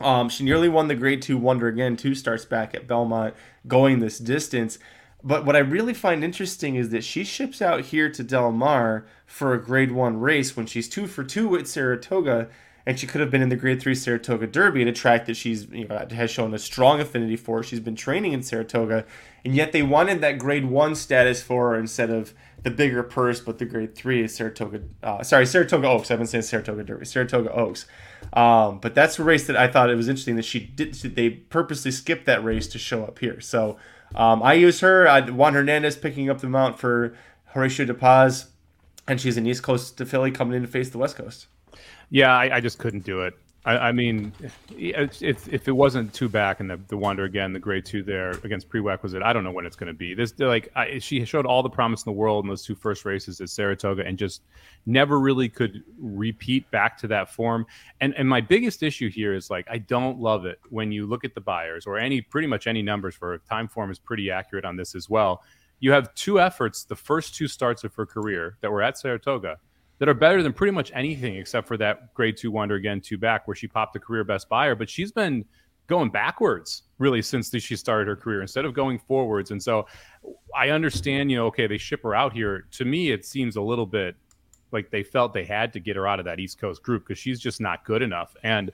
Um, 0.00 0.28
she 0.28 0.44
nearly 0.44 0.68
won 0.68 0.88
the 0.88 0.94
Grade 0.94 1.22
Two 1.22 1.38
Wonder 1.38 1.68
again. 1.68 1.96
Two 1.96 2.14
starts 2.14 2.44
back 2.44 2.74
at 2.74 2.86
Belmont, 2.86 3.34
going 3.66 3.98
this 3.98 4.18
distance. 4.18 4.78
But 5.24 5.44
what 5.44 5.54
I 5.54 5.60
really 5.60 5.94
find 5.94 6.24
interesting 6.24 6.74
is 6.74 6.90
that 6.90 7.04
she 7.04 7.22
ships 7.22 7.62
out 7.62 7.82
here 7.82 8.10
to 8.10 8.24
Del 8.24 8.50
Mar 8.50 9.06
for 9.24 9.54
a 9.54 9.62
Grade 9.62 9.92
One 9.92 10.18
race 10.18 10.56
when 10.56 10.66
she's 10.66 10.88
two 10.88 11.06
for 11.06 11.22
two 11.22 11.56
at 11.56 11.68
Saratoga 11.68 12.48
and 12.86 12.98
she 12.98 13.06
could 13.06 13.20
have 13.20 13.30
been 13.30 13.42
in 13.42 13.48
the 13.48 13.56
Grade 13.56 13.80
Three 13.80 13.94
Saratoga 13.94 14.46
Derby, 14.46 14.82
a 14.82 14.92
track 14.92 15.26
that 15.26 15.36
she's 15.36 15.68
you 15.68 15.86
know 15.86 16.06
has 16.10 16.30
shown 16.30 16.54
a 16.54 16.58
strong 16.58 17.00
affinity 17.00 17.36
for. 17.36 17.62
She's 17.62 17.80
been 17.80 17.96
training 17.96 18.32
in 18.32 18.42
Saratoga, 18.42 19.04
and 19.44 19.54
yet 19.54 19.72
they 19.72 19.82
wanted 19.82 20.20
that 20.20 20.38
Grade 20.38 20.66
One 20.66 20.94
status 20.94 21.42
for 21.42 21.70
her 21.70 21.76
instead 21.78 22.10
of 22.10 22.34
the 22.62 22.70
bigger 22.70 23.02
purse, 23.02 23.40
but 23.40 23.58
the 23.58 23.64
Grade 23.64 23.94
Three 23.94 24.22
is 24.22 24.34
Saratoga. 24.34 24.82
Uh, 25.02 25.22
sorry, 25.22 25.46
Saratoga 25.46 25.88
Oaks. 25.88 26.10
I've 26.10 26.18
been 26.18 26.26
saying 26.26 26.42
Saratoga 26.42 26.84
Derby, 26.84 27.06
Saratoga 27.06 27.52
Oaks. 27.52 27.86
Um, 28.32 28.78
but 28.78 28.94
that's 28.94 29.18
a 29.18 29.24
race 29.24 29.46
that 29.48 29.56
I 29.56 29.68
thought 29.68 29.90
it 29.90 29.96
was 29.96 30.08
interesting 30.08 30.36
that 30.36 30.44
she 30.44 30.60
did. 30.60 30.94
They 30.94 31.30
purposely 31.30 31.90
skipped 31.90 32.26
that 32.26 32.42
race 32.44 32.66
to 32.68 32.78
show 32.78 33.04
up 33.04 33.18
here. 33.18 33.40
So 33.40 33.78
um, 34.14 34.42
I 34.42 34.54
use 34.54 34.80
her. 34.80 35.08
I, 35.08 35.28
Juan 35.28 35.54
Hernandez 35.54 35.96
picking 35.96 36.30
up 36.30 36.40
the 36.40 36.48
mount 36.48 36.78
for 36.78 37.16
Horacio 37.54 37.86
De 37.86 37.94
Paz, 37.94 38.46
and 39.08 39.20
she's 39.20 39.36
an 39.36 39.46
East 39.46 39.62
Coast 39.62 39.98
to 39.98 40.06
Philly 40.06 40.30
coming 40.30 40.54
in 40.54 40.62
to 40.62 40.68
face 40.68 40.90
the 40.90 40.98
West 40.98 41.16
Coast. 41.16 41.46
Yeah, 42.12 42.36
I, 42.36 42.56
I 42.56 42.60
just 42.60 42.78
couldn't 42.78 43.04
do 43.04 43.22
it. 43.22 43.34
I, 43.64 43.88
I 43.88 43.92
mean, 43.92 44.34
if, 44.76 45.48
if 45.48 45.66
it 45.66 45.72
wasn't 45.72 46.12
two 46.12 46.28
back 46.28 46.60
and 46.60 46.68
the, 46.68 46.78
the 46.88 46.96
wonder 46.96 47.24
again, 47.24 47.54
the 47.54 47.58
grade 47.58 47.86
two 47.86 48.02
there 48.02 48.32
against 48.44 48.68
prerequisite, 48.68 49.22
I 49.22 49.32
don't 49.32 49.44
know 49.44 49.50
when 49.50 49.64
it's 49.64 49.76
going 49.76 49.86
to 49.86 49.96
be. 49.96 50.12
This 50.12 50.38
like 50.38 50.70
I, 50.76 50.98
she 50.98 51.24
showed 51.24 51.46
all 51.46 51.62
the 51.62 51.70
promise 51.70 52.04
in 52.04 52.12
the 52.12 52.18
world 52.18 52.44
in 52.44 52.50
those 52.50 52.66
two 52.66 52.74
first 52.74 53.06
races 53.06 53.40
at 53.40 53.48
Saratoga, 53.48 54.04
and 54.04 54.18
just 54.18 54.42
never 54.84 55.20
really 55.20 55.48
could 55.48 55.84
repeat 55.98 56.70
back 56.70 56.98
to 56.98 57.06
that 57.08 57.30
form. 57.32 57.64
And 58.02 58.14
and 58.18 58.28
my 58.28 58.42
biggest 58.42 58.82
issue 58.82 59.08
here 59.08 59.32
is 59.32 59.48
like 59.48 59.66
I 59.70 59.78
don't 59.78 60.18
love 60.18 60.44
it 60.44 60.58
when 60.68 60.92
you 60.92 61.06
look 61.06 61.24
at 61.24 61.34
the 61.34 61.40
Beyers 61.40 61.86
or 61.86 61.96
any 61.96 62.20
pretty 62.20 62.46
much 62.46 62.66
any 62.66 62.82
numbers 62.82 63.14
for 63.14 63.38
time 63.48 63.68
form 63.68 63.90
is 63.90 63.98
pretty 63.98 64.30
accurate 64.30 64.66
on 64.66 64.76
this 64.76 64.94
as 64.94 65.08
well. 65.08 65.42
You 65.80 65.92
have 65.92 66.12
two 66.14 66.38
efforts, 66.40 66.84
the 66.84 66.94
first 66.94 67.34
two 67.34 67.48
starts 67.48 67.84
of 67.84 67.94
her 67.94 68.04
career 68.04 68.58
that 68.60 68.70
were 68.70 68.82
at 68.82 68.98
Saratoga 68.98 69.56
that 69.98 70.08
are 70.08 70.14
better 70.14 70.42
than 70.42 70.52
pretty 70.52 70.72
much 70.72 70.90
anything 70.94 71.36
except 71.36 71.68
for 71.68 71.76
that 71.76 72.12
grade 72.14 72.36
two 72.36 72.50
wonder 72.50 72.74
again, 72.74 73.00
two 73.00 73.18
back, 73.18 73.46
where 73.46 73.54
she 73.54 73.68
popped 73.68 73.92
the 73.92 74.00
career 74.00 74.24
best 74.24 74.48
Beyer. 74.48 74.74
But 74.74 74.90
she's 74.90 75.12
been 75.12 75.44
going 75.86 76.10
backwards 76.10 76.82
really 76.98 77.22
since 77.22 77.54
she 77.56 77.76
started 77.76 78.08
her 78.08 78.16
career 78.16 78.40
instead 78.40 78.64
of 78.64 78.74
going 78.74 78.98
forwards. 78.98 79.50
And 79.50 79.62
so 79.62 79.86
I 80.56 80.70
understand, 80.70 81.30
you 81.30 81.36
know, 81.36 81.46
okay, 81.46 81.66
they 81.66 81.78
ship 81.78 82.02
her 82.02 82.14
out 82.14 82.32
here. 82.32 82.66
To 82.72 82.84
me, 82.84 83.10
it 83.10 83.24
seems 83.24 83.56
a 83.56 83.62
little 83.62 83.86
bit 83.86 84.16
like 84.70 84.90
they 84.90 85.02
felt 85.02 85.34
they 85.34 85.44
had 85.44 85.72
to 85.74 85.80
get 85.80 85.96
her 85.96 86.06
out 86.06 86.18
of 86.18 86.24
that 86.24 86.40
East 86.40 86.58
Coast 86.58 86.82
group 86.82 87.06
because 87.06 87.18
she's 87.18 87.38
just 87.40 87.60
not 87.60 87.84
good 87.84 88.02
enough. 88.02 88.34
And 88.42 88.72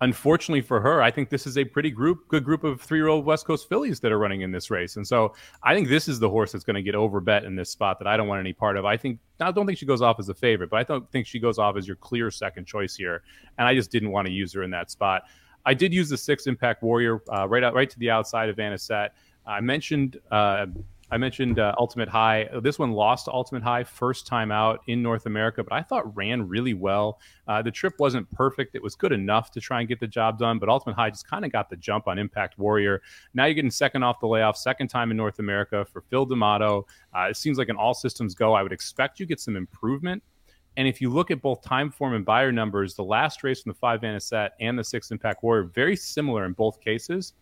unfortunately 0.00 0.60
for 0.60 0.80
her, 0.80 1.02
I 1.02 1.10
think 1.10 1.30
this 1.30 1.46
is 1.46 1.56
a 1.56 1.64
pretty 1.64 1.90
group, 1.90 2.28
good 2.28 2.44
group 2.44 2.64
of 2.64 2.80
three-year-old 2.80 3.24
West 3.24 3.46
Coast 3.46 3.68
fillies 3.68 4.00
that 4.00 4.12
are 4.12 4.18
running 4.18 4.42
in 4.42 4.52
this 4.52 4.70
race, 4.70 4.96
and 4.96 5.06
so 5.06 5.34
I 5.62 5.74
think 5.74 5.88
this 5.88 6.08
is 6.08 6.18
the 6.18 6.28
horse 6.28 6.52
that's 6.52 6.64
going 6.64 6.76
to 6.76 6.82
get 6.82 6.94
over 6.94 7.20
bet 7.20 7.44
in 7.44 7.56
this 7.56 7.70
spot 7.70 7.98
that 8.00 8.08
I 8.08 8.16
don't 8.16 8.28
want 8.28 8.40
any 8.40 8.52
part 8.52 8.76
of. 8.76 8.84
I 8.84 8.96
think 8.96 9.18
I 9.40 9.50
don't 9.50 9.66
think 9.66 9.78
she 9.78 9.86
goes 9.86 10.02
off 10.02 10.18
as 10.18 10.28
a 10.28 10.34
favorite, 10.34 10.70
but 10.70 10.78
I 10.78 10.82
don't 10.82 11.10
think 11.10 11.26
she 11.26 11.38
goes 11.38 11.58
off 11.58 11.76
as 11.76 11.86
your 11.86 11.96
clear 11.96 12.30
second 12.30 12.66
choice 12.66 12.96
here, 12.96 13.22
and 13.58 13.66
I 13.66 13.74
just 13.74 13.90
didn't 13.90 14.10
want 14.10 14.26
to 14.26 14.32
use 14.32 14.52
her 14.54 14.62
in 14.62 14.70
that 14.70 14.90
spot. 14.90 15.24
I 15.66 15.74
did 15.74 15.94
use 15.94 16.08
the 16.08 16.18
six 16.18 16.46
Impact 16.46 16.82
Warrior 16.82 17.22
uh, 17.32 17.48
right 17.48 17.64
out 17.64 17.74
right 17.74 17.88
to 17.88 17.98
the 17.98 18.10
outside 18.10 18.48
of 18.48 18.56
Anisette. 18.56 19.10
I 19.46 19.60
mentioned 19.60 20.20
uh, 20.30 20.66
I 21.14 21.16
mentioned 21.16 21.60
uh, 21.60 21.72
Ultimate 21.78 22.08
High. 22.08 22.48
This 22.60 22.76
one 22.76 22.90
lost 22.90 23.26
to 23.26 23.32
Ultimate 23.32 23.62
High 23.62 23.84
first 23.84 24.26
time 24.26 24.50
out 24.50 24.80
in 24.88 25.00
North 25.00 25.26
America, 25.26 25.62
but 25.62 25.72
I 25.72 25.80
thought 25.80 26.16
ran 26.16 26.48
really 26.48 26.74
well. 26.74 27.20
Uh, 27.46 27.62
the 27.62 27.70
trip 27.70 27.94
wasn't 28.00 28.28
perfect. 28.32 28.74
It 28.74 28.82
was 28.82 28.96
good 28.96 29.12
enough 29.12 29.52
to 29.52 29.60
try 29.60 29.78
and 29.78 29.88
get 29.88 30.00
the 30.00 30.08
job 30.08 30.40
done, 30.40 30.58
but 30.58 30.68
Ultimate 30.68 30.96
High 30.96 31.10
just 31.10 31.28
kind 31.28 31.44
of 31.44 31.52
got 31.52 31.70
the 31.70 31.76
jump 31.76 32.08
on 32.08 32.18
Impact 32.18 32.58
Warrior. 32.58 33.00
Now 33.32 33.44
you're 33.44 33.54
getting 33.54 33.70
second 33.70 34.02
off 34.02 34.18
the 34.18 34.26
layoff, 34.26 34.56
second 34.56 34.88
time 34.88 35.12
in 35.12 35.16
North 35.16 35.38
America 35.38 35.84
for 35.84 36.00
Phil 36.00 36.26
D'Amato. 36.26 36.84
Uh, 37.16 37.28
it 37.30 37.36
seems 37.36 37.58
like 37.58 37.68
an 37.68 37.76
all 37.76 37.94
systems 37.94 38.34
go. 38.34 38.52
I 38.54 38.64
would 38.64 38.72
expect 38.72 39.20
you 39.20 39.26
get 39.26 39.38
some 39.38 39.54
improvement. 39.54 40.20
And 40.76 40.88
if 40.88 41.00
you 41.00 41.10
look 41.10 41.30
at 41.30 41.40
both 41.40 41.62
time 41.62 41.92
form 41.92 42.14
and 42.14 42.24
Beyer 42.24 42.50
numbers, 42.50 42.96
the 42.96 43.04
last 43.04 43.44
race 43.44 43.62
from 43.62 43.70
the 43.70 43.78
five 43.78 44.00
Anisette 44.00 44.50
and 44.58 44.76
the 44.76 44.82
six 44.82 45.12
Impact 45.12 45.44
Warrior, 45.44 45.70
very 45.72 45.94
similar 45.94 46.44
in 46.44 46.54
both 46.54 46.80
cases 46.80 47.34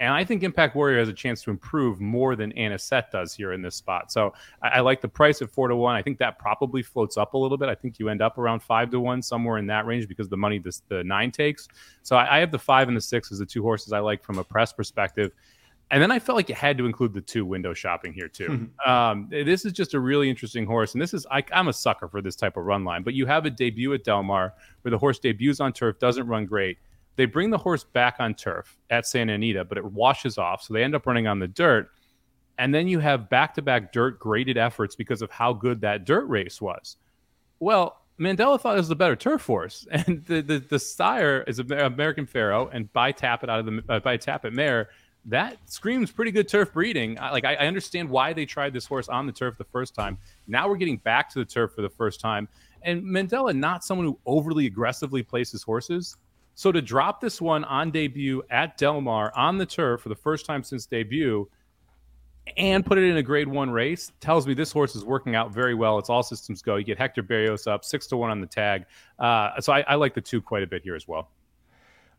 And 0.00 0.12
I 0.12 0.24
think 0.24 0.42
Impact 0.42 0.74
Warrior 0.74 0.98
has 0.98 1.08
a 1.08 1.12
chance 1.12 1.42
to 1.42 1.50
improve 1.50 2.00
more 2.00 2.34
than 2.34 2.52
Anisette 2.52 3.10
does 3.12 3.34
here 3.34 3.52
in 3.52 3.62
this 3.62 3.76
spot. 3.76 4.10
So 4.10 4.32
I, 4.62 4.68
I, 4.68 4.80
like 4.80 5.00
the 5.00 5.08
price 5.08 5.40
at 5.42 5.50
four 5.50 5.68
to 5.68 5.76
one. 5.76 5.94
I 5.94 6.02
think 6.02 6.18
that 6.18 6.38
probably 6.38 6.82
floats 6.82 7.16
up 7.16 7.34
a 7.34 7.38
little 7.38 7.56
bit. 7.56 7.68
I 7.68 7.74
think 7.76 7.98
you 7.98 8.08
end 8.08 8.20
up 8.20 8.36
around 8.36 8.62
five 8.62 8.90
to 8.90 9.00
one, 9.00 9.22
somewhere 9.22 9.58
in 9.58 9.66
that 9.68 9.86
range, 9.86 10.08
because 10.08 10.28
the 10.28 10.36
money 10.36 10.58
this, 10.58 10.82
the 10.88 11.04
nine 11.04 11.30
takes. 11.30 11.68
So 12.02 12.16
I, 12.16 12.36
I 12.36 12.40
have 12.40 12.50
the 12.50 12.58
five 12.58 12.88
and 12.88 12.96
the 12.96 13.00
six 13.00 13.30
as 13.30 13.38
the 13.38 13.46
two 13.46 13.62
horses 13.62 13.92
I 13.92 14.00
like 14.00 14.24
from 14.24 14.38
a 14.38 14.44
press 14.44 14.72
perspective. 14.72 15.32
And 15.92 16.02
then 16.02 16.10
I 16.10 16.18
felt 16.18 16.36
like 16.36 16.48
you 16.48 16.54
had 16.54 16.78
to 16.78 16.86
include 16.86 17.12
the 17.12 17.20
two 17.20 17.44
window 17.44 17.74
shopping 17.74 18.14
here 18.14 18.26
too. 18.28 18.70
um, 18.86 19.28
this 19.30 19.66
is 19.66 19.72
just 19.72 19.92
a 19.92 20.00
really 20.00 20.30
interesting 20.30 20.64
horse, 20.64 20.94
and 20.94 21.02
this 21.02 21.12
is 21.12 21.26
I, 21.30 21.44
am 21.52 21.68
a 21.68 21.72
sucker 21.72 22.08
for 22.08 22.22
this 22.22 22.34
type 22.34 22.56
of 22.56 22.64
run 22.64 22.82
line. 22.82 23.02
But 23.02 23.12
you 23.12 23.26
have 23.26 23.44
a 23.44 23.50
debut 23.50 23.92
at 23.92 24.02
Del 24.02 24.22
Mar 24.22 24.54
where 24.80 24.90
the 24.90 24.98
horse 24.98 25.18
debuts 25.18 25.60
on 25.60 25.74
turf, 25.74 25.98
doesn't 25.98 26.26
run 26.26 26.46
great 26.46 26.78
they 27.16 27.26
bring 27.26 27.50
the 27.50 27.58
horse 27.58 27.84
back 27.84 28.16
on 28.18 28.34
turf 28.34 28.76
at 28.90 29.06
Santa 29.06 29.34
Anita, 29.34 29.64
but 29.64 29.78
it 29.78 29.84
washes 29.84 30.38
off. 30.38 30.62
So 30.62 30.74
they 30.74 30.82
end 30.82 30.94
up 30.94 31.06
running 31.06 31.26
on 31.26 31.38
the 31.38 31.48
dirt. 31.48 31.90
And 32.58 32.74
then 32.74 32.86
you 32.86 32.98
have 33.00 33.28
back 33.28 33.54
to 33.54 33.62
back 33.62 33.92
dirt 33.92 34.18
graded 34.18 34.56
efforts 34.56 34.94
because 34.94 35.22
of 35.22 35.30
how 35.30 35.52
good 35.52 35.80
that 35.82 36.04
dirt 36.04 36.26
race 36.26 36.60
was. 36.60 36.96
Well, 37.60 38.02
Mandella 38.18 38.60
thought 38.60 38.74
it 38.74 38.80
was 38.80 38.88
the 38.88 38.96
better 38.96 39.16
turf 39.16 39.44
horse. 39.44 39.86
And 39.92 40.24
the, 40.26 40.42
the, 40.42 40.58
the 40.58 40.78
sire 40.78 41.44
is 41.46 41.58
American 41.58 42.26
Pharoah, 42.26 42.68
and 42.72 42.92
by 42.92 43.12
Tapit 43.12 43.48
out 43.48 43.60
of 43.60 43.66
the 43.66 43.82
uh, 43.88 44.00
by 44.00 44.16
Tapit 44.16 44.52
mare. 44.52 44.88
That 45.24 45.58
screams 45.66 46.10
pretty 46.10 46.32
good 46.32 46.48
turf 46.48 46.72
breeding. 46.72 47.16
I, 47.20 47.30
like 47.30 47.44
I, 47.44 47.54
I 47.54 47.66
understand 47.66 48.10
why 48.10 48.32
they 48.32 48.44
tried 48.44 48.72
this 48.72 48.86
horse 48.86 49.08
on 49.08 49.24
the 49.24 49.32
turf 49.32 49.56
the 49.56 49.64
first 49.64 49.94
time. 49.94 50.18
Now 50.48 50.68
we're 50.68 50.76
getting 50.76 50.96
back 50.96 51.30
to 51.30 51.38
the 51.38 51.44
turf 51.44 51.72
for 51.74 51.82
the 51.82 51.88
first 51.88 52.20
time. 52.20 52.48
And 52.82 53.04
Mandella, 53.04 53.54
not 53.54 53.84
someone 53.84 54.04
who 54.04 54.18
overly 54.26 54.66
aggressively 54.66 55.22
places 55.22 55.62
horses, 55.62 56.16
so 56.62 56.70
to 56.70 56.80
drop 56.80 57.20
this 57.20 57.40
one 57.40 57.64
on 57.64 57.90
debut 57.90 58.40
at 58.48 58.76
Del 58.76 59.00
Mar 59.00 59.32
on 59.34 59.58
the 59.58 59.66
turf 59.66 60.00
for 60.00 60.08
the 60.08 60.14
first 60.14 60.46
time 60.46 60.62
since 60.62 60.86
debut 60.86 61.50
and 62.56 62.86
put 62.86 62.98
it 62.98 63.02
in 63.02 63.16
a 63.16 63.22
grade 63.22 63.48
one 63.48 63.68
race 63.68 64.12
tells 64.20 64.46
me 64.46 64.54
this 64.54 64.70
horse 64.70 64.94
is 64.94 65.04
working 65.04 65.34
out 65.34 65.52
very 65.52 65.74
well. 65.74 65.98
It's 65.98 66.08
all 66.08 66.22
systems 66.22 66.62
go. 66.62 66.76
You 66.76 66.84
get 66.84 66.98
Hector 66.98 67.24
Berrios 67.24 67.66
up 67.66 67.84
six 67.84 68.06
to 68.08 68.16
one 68.16 68.30
on 68.30 68.40
the 68.40 68.46
tag. 68.46 68.84
Uh, 69.18 69.60
so 69.60 69.72
I, 69.72 69.80
I, 69.88 69.96
like 69.96 70.14
the 70.14 70.20
two 70.20 70.40
quite 70.40 70.62
a 70.62 70.66
bit 70.68 70.84
here 70.84 70.94
as 70.94 71.08
well. 71.08 71.30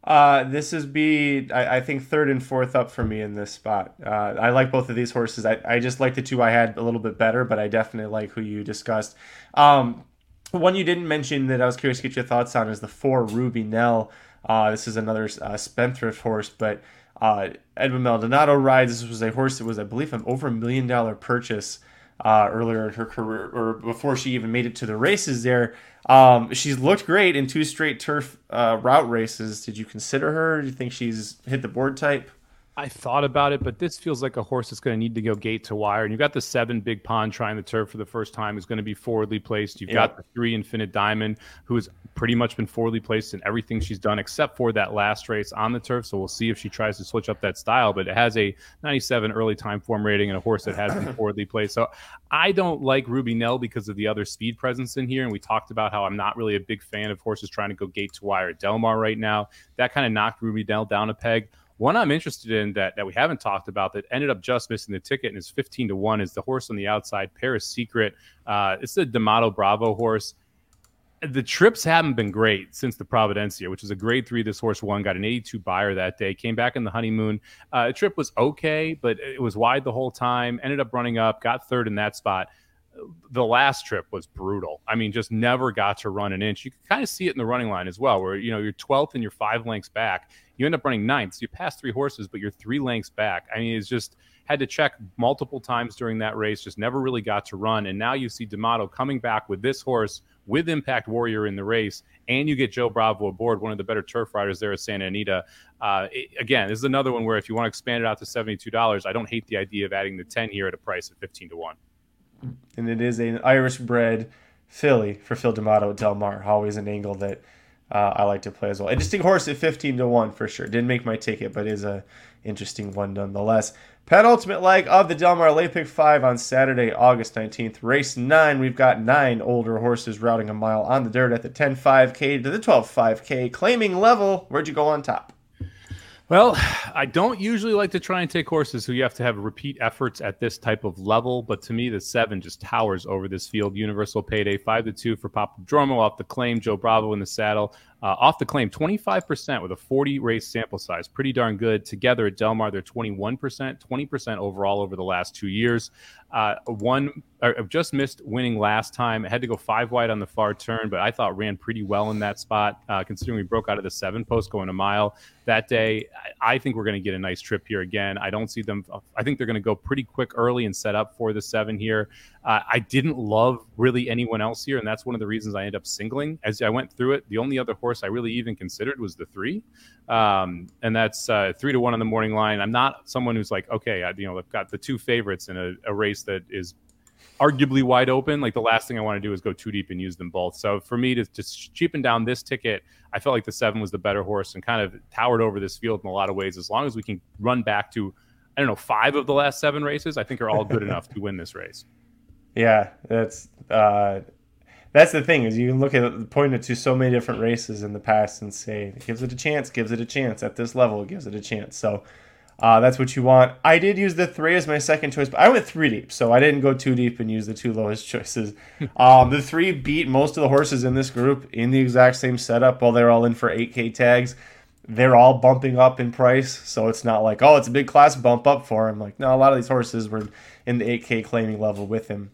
Uh, 0.04 0.44
this 0.44 0.74
is 0.74 0.86
be 0.86 1.50
I, 1.50 1.78
I, 1.78 1.82
think 1.82 2.04
third 2.04 2.30
and 2.30 2.44
fourth 2.44 2.76
up 2.76 2.92
for 2.92 3.06
me 3.06 3.22
in 3.22 3.36
this 3.36 3.52
spot. 3.52 3.96
Uh, 4.06 4.10
I 4.10 4.50
like 4.50 4.72
both 4.72 4.90
of 4.90 4.98
these 4.98 5.12
horses. 5.12 5.46
I, 5.46 5.62
I 5.66 5.80
just 5.80 6.02
like 6.02 6.16
the 6.16 6.22
two 6.22 6.42
I 6.42 6.50
had 6.50 6.78
a 6.78 6.82
little 6.82 7.00
bit 7.00 7.18
better, 7.18 7.46
but 7.46 7.60
I 7.60 7.70
definitely 7.70 8.12
like 8.12 8.32
who 8.32 8.42
you 8.42 8.66
discussed. 8.66 9.16
Um, 9.54 10.04
one 10.52 10.76
you 10.76 10.84
didn't 10.84 11.08
mention 11.08 11.48
that 11.48 11.62
I 11.62 11.66
was 11.66 11.78
curious 11.78 12.00
to 12.00 12.04
get 12.04 12.16
your 12.16 12.26
thoughts 12.26 12.56
on 12.56 12.70
is 12.70 12.80
the 12.80 12.88
four 12.90 13.26
Ruby 13.26 13.64
Nell. 13.64 14.12
Uh, 14.46 14.72
this 14.72 14.88
is 14.88 14.98
another 14.98 15.30
uh, 15.42 15.58
spendthrift 15.58 16.22
horse, 16.22 16.50
but 16.50 16.82
uh, 17.22 17.50
Edmund 17.78 18.04
Maldonado 18.04 18.54
rides. 18.54 19.02
This 19.02 19.10
was 19.10 19.22
a 19.22 19.32
horse 19.32 19.58
that 19.58 19.66
was, 19.66 19.80
I 19.80 19.84
believe, 19.84 20.14
an 20.14 20.24
over 20.26 20.48
a 20.48 20.52
million 20.52 20.88
dollar 20.88 21.16
purchase 21.16 21.80
uh, 22.20 22.50
earlier 22.52 22.88
in 22.88 22.94
her 22.96 23.06
career, 23.06 23.50
or 23.54 23.74
before 23.74 24.16
she 24.16 24.32
even 24.32 24.52
made 24.52 24.66
it 24.66 24.76
to 24.78 24.86
the 24.86 24.98
races. 24.98 25.44
There, 25.44 25.76
um, 26.08 26.54
she's 26.54 26.78
looked 26.80 27.06
great 27.06 27.36
in 27.36 27.48
two 27.48 27.64
straight 27.64 28.00
turf 28.00 28.38
uh, 28.50 28.78
route 28.82 29.10
races. 29.10 29.66
Did 29.66 29.78
you 29.78 29.86
consider 29.86 30.32
her? 30.32 30.62
Do 30.62 30.68
you 30.68 30.74
think 30.74 30.92
she's 30.92 31.38
hit 31.46 31.62
the 31.62 31.68
board 31.68 31.98
type? 31.98 32.30
I 32.76 32.90
thought 32.90 33.24
about 33.24 33.54
it, 33.54 33.64
but 33.64 33.78
this 33.78 34.00
feels 34.00 34.24
like 34.24 34.36
a 34.36 34.42
horse 34.42 34.72
that's 34.72 34.80
going 34.80 34.96
to 34.96 34.98
need 34.98 35.14
to 35.14 35.22
go 35.22 35.36
gate 35.36 35.64
to 35.66 35.76
wire. 35.76 36.06
And 36.06 36.12
you've 36.12 36.20
got 36.20 36.34
the 36.34 36.42
seven 36.42 36.82
big 36.82 37.04
pond 37.04 37.32
trying 37.32 37.56
the 37.56 37.62
turf 37.62 37.92
for 37.92 37.98
the 37.98 38.06
first 38.06 38.34
time, 38.34 38.58
is 38.58 38.66
going 38.66 38.78
to 38.78 38.84
be 38.84 38.96
forwardly 38.96 39.38
placed. 39.38 39.80
You've 39.80 39.92
got 39.92 40.18
the 40.18 40.24
three 40.34 40.56
infinite 40.56 40.92
diamond, 40.92 41.38
who 41.66 41.76
has 41.76 41.88
pretty 42.16 42.34
much 42.34 42.58
been 42.58 42.66
forwardly 42.66 43.00
placed 43.00 43.36
in 43.36 43.42
everything 43.46 43.80
she's 43.80 44.00
done 44.00 44.18
except 44.18 44.58
for 44.58 44.72
that 44.72 44.92
last 44.92 45.30
race 45.30 45.52
on 45.54 45.72
the 45.72 45.80
turf. 45.80 46.08
So 46.08 46.18
we'll 46.18 46.28
see 46.28 46.50
if 46.50 46.58
she 46.58 46.68
tries 46.68 46.98
to 46.98 47.04
switch 47.04 47.30
up 47.30 47.42
that 47.42 47.60
style. 47.60 47.94
But 47.94 48.08
it 48.08 48.18
has 48.18 48.36
a 48.38 48.56
97 48.82 49.32
early 49.32 49.56
time 49.56 49.80
form 49.80 50.04
rating 50.04 50.32
and 50.32 50.38
a 50.38 50.42
horse 50.42 50.64
that 50.66 50.76
has 50.76 50.96
been 50.96 51.14
forwardly 51.16 51.46
placed. 51.46 51.76
So 51.76 51.92
I 52.32 52.52
don't 52.52 52.82
like 52.82 53.08
Ruby 53.08 53.36
Nell 53.36 53.60
because 53.60 53.88
of 53.88 53.96
the 53.98 54.08
other 54.08 54.26
speed 54.26 54.58
presence 54.58 54.98
in 54.98 55.08
here. 55.08 55.22
And 55.22 55.32
we 55.32 55.38
talked 55.38 55.70
about 55.70 55.92
how 55.92 56.06
I'm 56.06 56.18
not 56.18 56.36
really 56.38 56.56
a 56.56 56.60
big 56.60 56.82
fan 56.82 57.12
of 57.12 57.20
horses 57.20 57.52
trying 57.52 57.70
to 57.70 57.76
go 57.76 57.86
gate 57.86 58.14
to 58.14 58.26
wire 58.26 58.50
at 58.50 58.60
Del 58.60 58.80
Mar 58.80 58.98
right 58.98 59.18
now. 59.18 59.50
That 59.76 59.94
kind 59.94 60.08
of 60.08 60.12
knocked 60.12 60.42
Ruby 60.42 60.66
Nell 60.68 60.86
down 60.86 61.12
a 61.12 61.14
peg. 61.14 61.50
One 61.84 61.98
I'm 61.98 62.12
interested 62.12 62.50
in 62.52 62.72
that 62.74 62.96
that 62.96 63.06
we 63.06 63.12
haven't 63.12 63.42
talked 63.42 63.68
about 63.68 63.92
that 63.92 64.06
ended 64.10 64.30
up 64.30 64.40
just 64.40 64.70
missing 64.70 64.94
the 64.94 65.02
ticket 65.02 65.28
and 65.32 65.38
is 65.38 65.50
15 65.50 65.90
to 65.90 65.98
one 65.98 66.22
is 66.22 66.32
the 66.32 66.42
horse 66.42 66.70
on 66.70 66.78
the 66.78 66.88
outside, 66.88 67.30
Paris 67.36 67.66
Secret. 67.66 68.16
Uh, 68.48 68.78
it's 68.80 68.94
the 68.94 69.06
D'Amato 69.06 69.52
Bravo 69.52 69.94
horse. 69.94 70.36
The 71.24 71.44
trips 71.44 71.84
haven't 71.84 72.14
been 72.14 72.32
great 72.32 72.74
since 72.74 72.96
the 72.96 73.04
Providencia, 73.04 73.70
which 73.70 73.84
is 73.84 73.92
a 73.92 73.98
grade 73.98 74.26
three. 74.26 74.44
This 74.44 74.62
horse 74.62 74.82
won, 74.82 75.04
got 75.04 75.18
an 75.18 75.26
82 75.26 75.60
Beyer 75.60 75.94
that 75.94 76.18
day, 76.18 76.34
came 76.34 76.56
back 76.56 76.78
in 76.78 76.86
the 76.86 76.92
honeymoon. 76.92 77.42
Uh, 77.74 77.88
the 77.88 77.94
trip 77.94 78.16
was 78.16 78.32
okay, 78.38 78.98
but 79.02 79.20
it 79.20 79.42
was 79.42 79.58
wide 79.58 79.84
the 79.84 79.92
whole 79.92 80.10
time. 80.10 80.62
Ended 80.64 80.80
up 80.80 80.94
running 80.94 81.18
up, 81.18 81.42
got 81.42 81.68
third 81.68 81.88
in 81.88 81.96
that 81.96 82.16
spot 82.16 82.48
the 83.32 83.44
last 83.44 83.86
trip 83.86 84.06
was 84.12 84.28
brutal. 84.28 84.82
I 84.88 84.96
mean, 84.96 85.12
just 85.12 85.32
never 85.32 85.72
got 85.72 85.98
to 86.00 86.10
run 86.10 86.34
an 86.34 86.42
inch. 86.42 86.64
You 86.66 86.72
can 86.72 86.80
kind 86.88 87.04
of 87.04 87.10
see 87.10 87.28
it 87.28 87.32
in 87.32 87.38
the 87.38 87.46
running 87.46 87.70
line 87.70 87.88
as 87.88 88.00
well, 88.00 88.22
where 88.22 88.36
you 88.36 88.52
know 88.52 88.60
you're 88.60 88.74
12th 88.74 89.14
and 89.14 89.24
you're 89.24 89.32
five 89.32 89.66
lengths 89.66 89.90
back. 89.90 90.30
You 90.58 90.66
end 90.66 90.76
up 90.76 90.86
running 90.86 91.06
ninth. 91.06 91.36
So 91.36 91.40
you 91.42 91.48
pass 91.48 91.76
three 91.76 91.92
horses, 91.92 92.28
but 92.28 92.40
you're 92.40 92.52
three 92.52 92.80
lengths 92.80 93.10
back. 93.10 93.48
I 93.54 93.60
mean, 93.60 93.76
it's 93.76 93.88
just 93.88 94.16
had 94.46 94.60
to 94.60 94.68
check 94.68 94.94
multiple 95.18 95.60
times 95.60 95.96
during 95.96 96.20
that 96.20 96.36
race. 96.38 96.62
Just 96.62 96.78
never 96.78 97.00
really 97.02 97.22
got 97.22 97.46
to 97.48 97.56
run. 97.56 97.88
And 97.88 97.98
now 97.98 98.14
you 98.14 98.30
see 98.30 98.46
D'Amato 98.46 98.88
coming 98.88 99.20
back 99.20 99.50
with 99.50 99.62
this 99.62 99.82
horse 99.82 100.22
with 100.46 100.68
Impact 100.68 101.08
Warrior 101.08 101.48
in 101.48 101.56
the 101.56 101.64
race, 101.64 102.04
and 102.28 102.50
you 102.50 102.56
get 102.56 102.72
Joe 102.72 102.90
Bravo 102.90 103.28
aboard, 103.28 103.62
one 103.62 103.72
of 103.72 103.78
the 103.78 103.84
better 103.84 104.04
turf 104.04 104.36
riders 104.36 104.60
there 104.60 104.74
at 104.74 104.82
Santa 104.82 105.06
Anita. 105.06 105.46
Uh, 105.80 106.08
it, 106.12 106.30
again, 106.40 106.68
this 106.68 106.78
is 106.80 106.84
another 106.84 107.14
one 107.14 107.24
where 107.24 107.38
if 107.38 107.48
you 107.48 107.56
want 107.56 107.64
to 107.64 107.70
expand 107.70 108.04
it 108.04 108.08
out 108.08 108.18
to 108.20 108.26
seventy-two 108.26 108.70
dollars, 108.70 109.06
I 109.06 109.14
don't 109.14 109.30
hate 109.30 109.48
the 109.48 109.58
idea 109.58 109.86
of 109.86 109.94
adding 109.94 110.18
the 110.18 110.26
ten 110.26 110.50
here 110.50 110.68
at 110.68 110.74
a 110.74 110.78
price 110.78 111.10
of 111.10 111.18
fifteen 111.18 111.50
to 111.50 111.56
one 111.56 111.76
and 112.78 112.90
it 112.90 113.02
is 113.02 113.20
an 113.20 113.40
Irish 113.44 113.78
bred 113.78 114.32
filly 114.68 115.16
for 115.16 115.36
Phil 115.36 115.54
D'Amato 115.54 115.92
at 115.92 115.98
Del 115.98 116.16
Mar. 116.16 116.44
Always 116.44 116.78
an 116.78 116.88
angle 116.88 117.16
that 117.16 117.42
uh, 117.92 118.14
I 118.16 118.24
like 118.24 118.42
to 118.44 118.52
play 118.52 118.70
as 118.70 118.80
well. 118.80 118.90
Interesting 118.90 119.22
horse 119.22 119.48
at 119.48 119.58
15 119.58 119.98
to 119.98 120.08
1 120.08 120.32
for 120.32 120.48
sure. 120.48 120.66
Didn't 120.66 120.88
make 120.88 121.06
my 121.06 121.16
ticket, 121.16 121.54
but 121.54 121.68
is 121.68 121.84
a 121.84 122.04
interesting 122.44 122.92
one 122.92 123.14
nonetheless. 123.14 123.74
Penultimate 124.06 124.62
leg 124.62 124.88
of 124.90 125.08
the 125.08 125.16
Del 125.16 125.36
Mar 125.36 125.52
Late 125.52 125.72
Pick 125.74 125.88
5 125.88 126.24
on 126.24 126.38
Saturday, 126.38 126.92
August 126.92 127.36
19th. 127.36 127.78
Race 127.82 128.18
9, 128.18 128.60
we've 128.60 128.76
got 128.76 129.02
nine 129.02 129.42
older 129.42 129.78
horses 129.78 130.20
routing 130.20 130.50
a 130.50 130.54
mile 130.54 130.82
on 130.82 131.04
the 131.04 131.10
dirt 131.10 131.32
at 131.32 131.42
the 131.42 131.50
10 131.50 131.76
5K 131.76 132.44
to 132.44 132.50
the 132.50 132.60
12 132.60 132.92
5K, 132.92 133.54
claiming 133.54 134.00
level. 134.00 134.46
Where'd 134.50 134.68
you 134.68 134.74
go 134.74 134.88
on 134.88 135.04
top? 135.04 135.32
Well, 136.34 136.58
I 136.96 137.06
don't 137.06 137.40
usually 137.40 137.74
like 137.74 137.92
to 137.92 138.00
try 138.00 138.22
and 138.22 138.30
take 138.30 138.50
horses 138.50 138.88
who 138.88 138.94
you 138.94 139.04
have 139.04 139.14
to 139.16 139.24
have 139.24 139.38
repeat 139.38 139.78
efforts 139.80 140.20
at 140.20 140.40
this 140.40 140.58
type 140.58 140.84
of 140.84 140.98
level, 140.98 141.44
but 141.44 141.62
to 141.64 141.74
me, 141.74 141.90
the 141.90 142.02
seven 142.02 142.42
just 142.42 142.60
towers 142.60 143.06
over 143.06 143.28
this 143.28 143.48
field. 143.48 143.76
Universal 143.76 144.24
payday 144.24 144.58
five 144.58 144.84
to 144.86 144.94
two 144.94 145.16
for 145.16 145.30
Pop 145.30 145.64
Dromo 145.64 146.00
off 146.00 146.18
the 146.18 146.24
claim. 146.24 146.60
Joe 146.60 146.76
Bravo 146.76 147.14
in 147.14 147.20
the 147.20 147.26
saddle. 147.28 147.76
Uh, 148.02 148.16
off 148.20 148.40
the 148.40 148.46
claim, 148.46 148.70
25% 148.70 149.62
with 149.62 149.74
a 149.74 149.76
40 149.76 150.18
race 150.20 150.48
sample 150.48 150.80
size. 150.80 151.08
Pretty 151.08 151.32
darn 151.32 151.56
good. 151.56 151.86
Together 151.86 152.26
at 152.26 152.36
Del 152.36 152.56
Mar, 152.56 152.72
they're 152.72 152.82
21%, 152.82 153.38
20% 153.38 154.38
overall 154.38 154.82
over 154.82 154.96
the 154.96 155.04
last 155.04 155.36
two 155.36 155.48
years. 155.48 155.92
Uh, 156.34 156.56
one 156.66 157.22
uh, 157.44 157.62
just 157.70 157.94
missed 157.94 158.22
winning 158.26 158.58
last 158.58 158.92
time. 158.92 159.24
I 159.24 159.30
had 159.30 159.40
to 159.42 159.48
go 159.48 159.56
five 159.56 159.92
wide 159.92 160.10
on 160.10 160.20
the 160.20 160.26
far 160.26 160.56
turn, 160.56 160.90
but 160.90 161.00
I 161.00 161.12
thought 161.12 161.38
ran 161.38 161.58
pretty 161.58 161.84
well 161.84 162.10
in 162.10 162.18
that 162.20 162.40
spot, 162.40 162.82
uh, 162.90 163.04
considering 163.04 163.38
we 163.38 163.44
broke 163.44 163.70
out 163.70 163.78
of 163.78 163.84
the 163.84 163.92
seven 163.92 164.26
post 164.26 164.50
going 164.50 164.70
a 164.70 164.74
mile 164.74 165.16
that 165.46 165.68
day. 165.68 166.08
I 166.42 166.58
think 166.58 166.76
we're 166.76 166.86
going 166.86 166.96
to 166.96 167.00
get 167.00 167.14
a 167.14 167.20
nice 167.20 167.40
trip 167.40 167.68
here 167.68 167.82
again. 167.82 168.18
I 168.18 168.32
don't 168.32 168.50
see 168.50 168.64
them. 168.64 168.84
I 169.16 169.22
think 169.22 169.38
they're 169.38 169.46
going 169.46 169.56
to 169.56 169.62
go 169.62 169.76
pretty 169.76 170.04
quick 170.04 170.32
early 170.36 170.66
and 170.66 170.76
set 170.76 170.96
up 170.96 171.16
for 171.16 171.34
the 171.34 171.42
seven 171.42 171.78
here. 171.78 172.10
Uh, 172.46 172.60
I 172.72 172.80
didn't 172.80 173.18
love 173.18 173.66
really 173.78 174.10
anyone 174.10 174.42
else 174.42 174.66
here, 174.66 174.78
and 174.78 174.86
that's 174.86 175.06
one 175.06 175.16
of 175.16 175.20
the 175.20 175.28
reasons 175.28 175.56
I 175.56 175.62
ended 175.62 175.76
up 175.76 175.88
singling. 175.88 176.38
As 176.44 176.62
I 176.62 176.70
went 176.70 176.92
through 176.92 177.14
it, 177.14 177.24
the 177.30 177.38
only 177.38 177.58
other 177.58 177.74
horse 177.74 178.04
I 178.04 178.08
really 178.08 178.34
even 178.34 178.56
considered 178.56 179.00
was 179.00 179.16
the 179.16 179.26
three, 179.26 179.64
um, 180.10 180.68
and 180.82 180.94
that's 180.96 181.30
uh, 181.30 181.54
three 181.58 181.72
to 181.72 181.80
one 181.80 181.94
on 181.94 182.00
the 182.00 182.06
morning 182.06 182.34
line. 182.34 182.60
I'm 182.60 182.72
not 182.72 183.10
someone 183.10 183.36
who's 183.36 183.52
like, 183.52 183.70
okay, 183.70 184.04
I, 184.04 184.12
you 184.18 184.28
know, 184.28 184.38
I've 184.38 184.50
got 184.50 184.70
the 184.70 184.78
two 184.78 184.98
favorites 184.98 185.48
in 185.48 185.58
a, 185.58 185.74
a 185.86 185.94
race 185.94 186.24
that 186.24 186.44
is 186.50 186.76
arguably 187.40 187.84
wide 187.84 188.10
open. 188.10 188.42
Like 188.42 188.54
the 188.54 188.62
last 188.62 188.88
thing 188.88 188.98
I 188.98 189.02
want 189.02 189.22
to 189.22 189.28
do 189.28 189.34
is 189.34 189.42
go 189.42 189.54
too 189.54 189.72
deep 189.72 189.90
and 189.90 190.02
use 190.02 190.16
them 190.16 190.30
both. 190.30 190.56
So 190.56 190.80
for 190.80 190.98
me 190.98 191.16
to 191.16 191.26
just 191.26 191.74
cheapen 191.74 192.02
down 192.02 192.26
this 192.26 192.44
ticket, 192.44 192.84
I 193.14 193.20
felt 193.20 193.34
like 193.34 193.46
the 193.46 193.52
seven 193.52 193.82
was 193.82 193.92
the 193.92 193.98
better 193.98 194.24
horse 194.24 194.56
and 194.56 194.66
kind 194.66 194.82
of 194.82 194.96
towered 195.12 195.42
over 195.42 195.60
this 195.60 195.78
field 195.78 196.02
in 196.04 196.10
a 196.10 196.14
lot 196.14 196.30
of 196.30 196.36
ways. 196.36 196.58
As 196.58 196.70
long 196.70 196.86
as 196.86 196.96
we 196.96 197.04
can 197.04 197.22
run 197.40 197.64
back 197.64 197.92
to, 197.94 198.14
I 198.58 198.62
don't 198.62 198.68
know, 198.68 198.76
five 198.76 199.16
of 199.16 199.28
the 199.28 199.34
last 199.34 199.60
seven 199.60 199.84
races, 199.84 200.18
I 200.18 200.24
think 200.24 200.42
are 200.42 200.50
all 200.50 200.66
good 200.66 200.84
enough 200.90 201.10
to 201.10 201.20
win 201.20 201.38
this 201.38 201.56
race. 201.56 201.86
Yeah, 202.56 202.92
that's 203.08 203.48
uh, 203.70 204.22
that's 204.92 205.12
the 205.12 205.24
thing 205.24 205.44
is 205.44 205.58
you 205.58 205.70
can 205.70 205.80
look 205.80 205.94
at 205.94 206.30
point 206.30 206.54
it 206.54 206.62
to 206.64 206.76
so 206.76 206.96
many 206.96 207.12
different 207.12 207.42
races 207.42 207.82
in 207.84 207.94
the 207.94 208.00
past 208.00 208.42
and 208.42 208.54
say 208.54 208.94
it 208.96 209.06
gives 209.06 209.24
it 209.24 209.34
a 209.34 209.36
chance, 209.36 209.70
gives 209.70 209.92
it 209.92 210.00
a 210.00 210.06
chance 210.06 210.44
at 210.44 210.56
this 210.56 210.76
level, 210.76 211.02
it 211.02 211.08
gives 211.08 211.26
it 211.26 211.34
a 211.34 211.42
chance. 211.42 211.76
So 211.76 212.04
uh, 212.60 212.80
that's 212.80 213.00
what 213.00 213.16
you 213.16 213.24
want. 213.24 213.54
I 213.66 213.80
did 213.80 213.98
use 213.98 214.14
the 214.14 214.28
three 214.28 214.56
as 214.56 214.68
my 214.68 214.78
second 214.78 215.12
choice, 215.12 215.28
but 215.30 215.40
I 215.40 215.50
went 215.50 215.66
three 215.66 215.90
deep, 215.90 216.12
so 216.12 216.32
I 216.32 216.40
didn't 216.40 216.62
go 216.62 216.76
too 216.76 216.94
deep 216.94 217.20
and 217.20 217.30
use 217.32 217.48
the 217.48 217.56
two 217.56 217.74
lowest 217.74 218.08
choices. 218.14 218.54
um, 218.96 219.32
the 219.32 219.42
three 219.42 219.72
beat 219.72 220.08
most 220.08 220.38
of 220.38 220.44
the 220.44 220.50
horses 220.50 220.84
in 220.84 220.94
this 220.94 221.10
group 221.10 221.50
in 221.52 221.72
the 221.72 221.80
exact 221.80 222.18
same 222.18 222.38
setup 222.38 222.82
while 222.82 222.92
they're 222.92 223.10
all 223.10 223.26
in 223.26 223.34
for 223.34 223.50
8K 223.50 223.94
tags. 223.96 224.36
they're 224.88 225.16
all 225.16 225.36
bumping 225.40 225.80
up 225.80 226.00
in 226.00 226.12
price. 226.12 226.52
So 226.66 226.88
it's 226.88 227.04
not 227.04 227.24
like, 227.24 227.42
oh, 227.42 227.56
it's 227.56 227.68
a 227.68 227.72
big 227.72 227.88
class 227.88 228.16
bump 228.16 228.46
up 228.46 228.66
for 228.66 228.90
him. 228.90 229.00
Like, 229.00 229.20
no, 229.20 229.34
a 229.34 229.38
lot 229.38 229.54
of 229.54 229.58
these 229.58 229.70
horses 229.70 230.10
were 230.10 230.28
in 230.66 230.78
the 230.78 230.86
8K 230.86 231.24
claiming 231.26 231.60
level 231.60 231.88
with 231.88 232.10
him. 232.10 232.32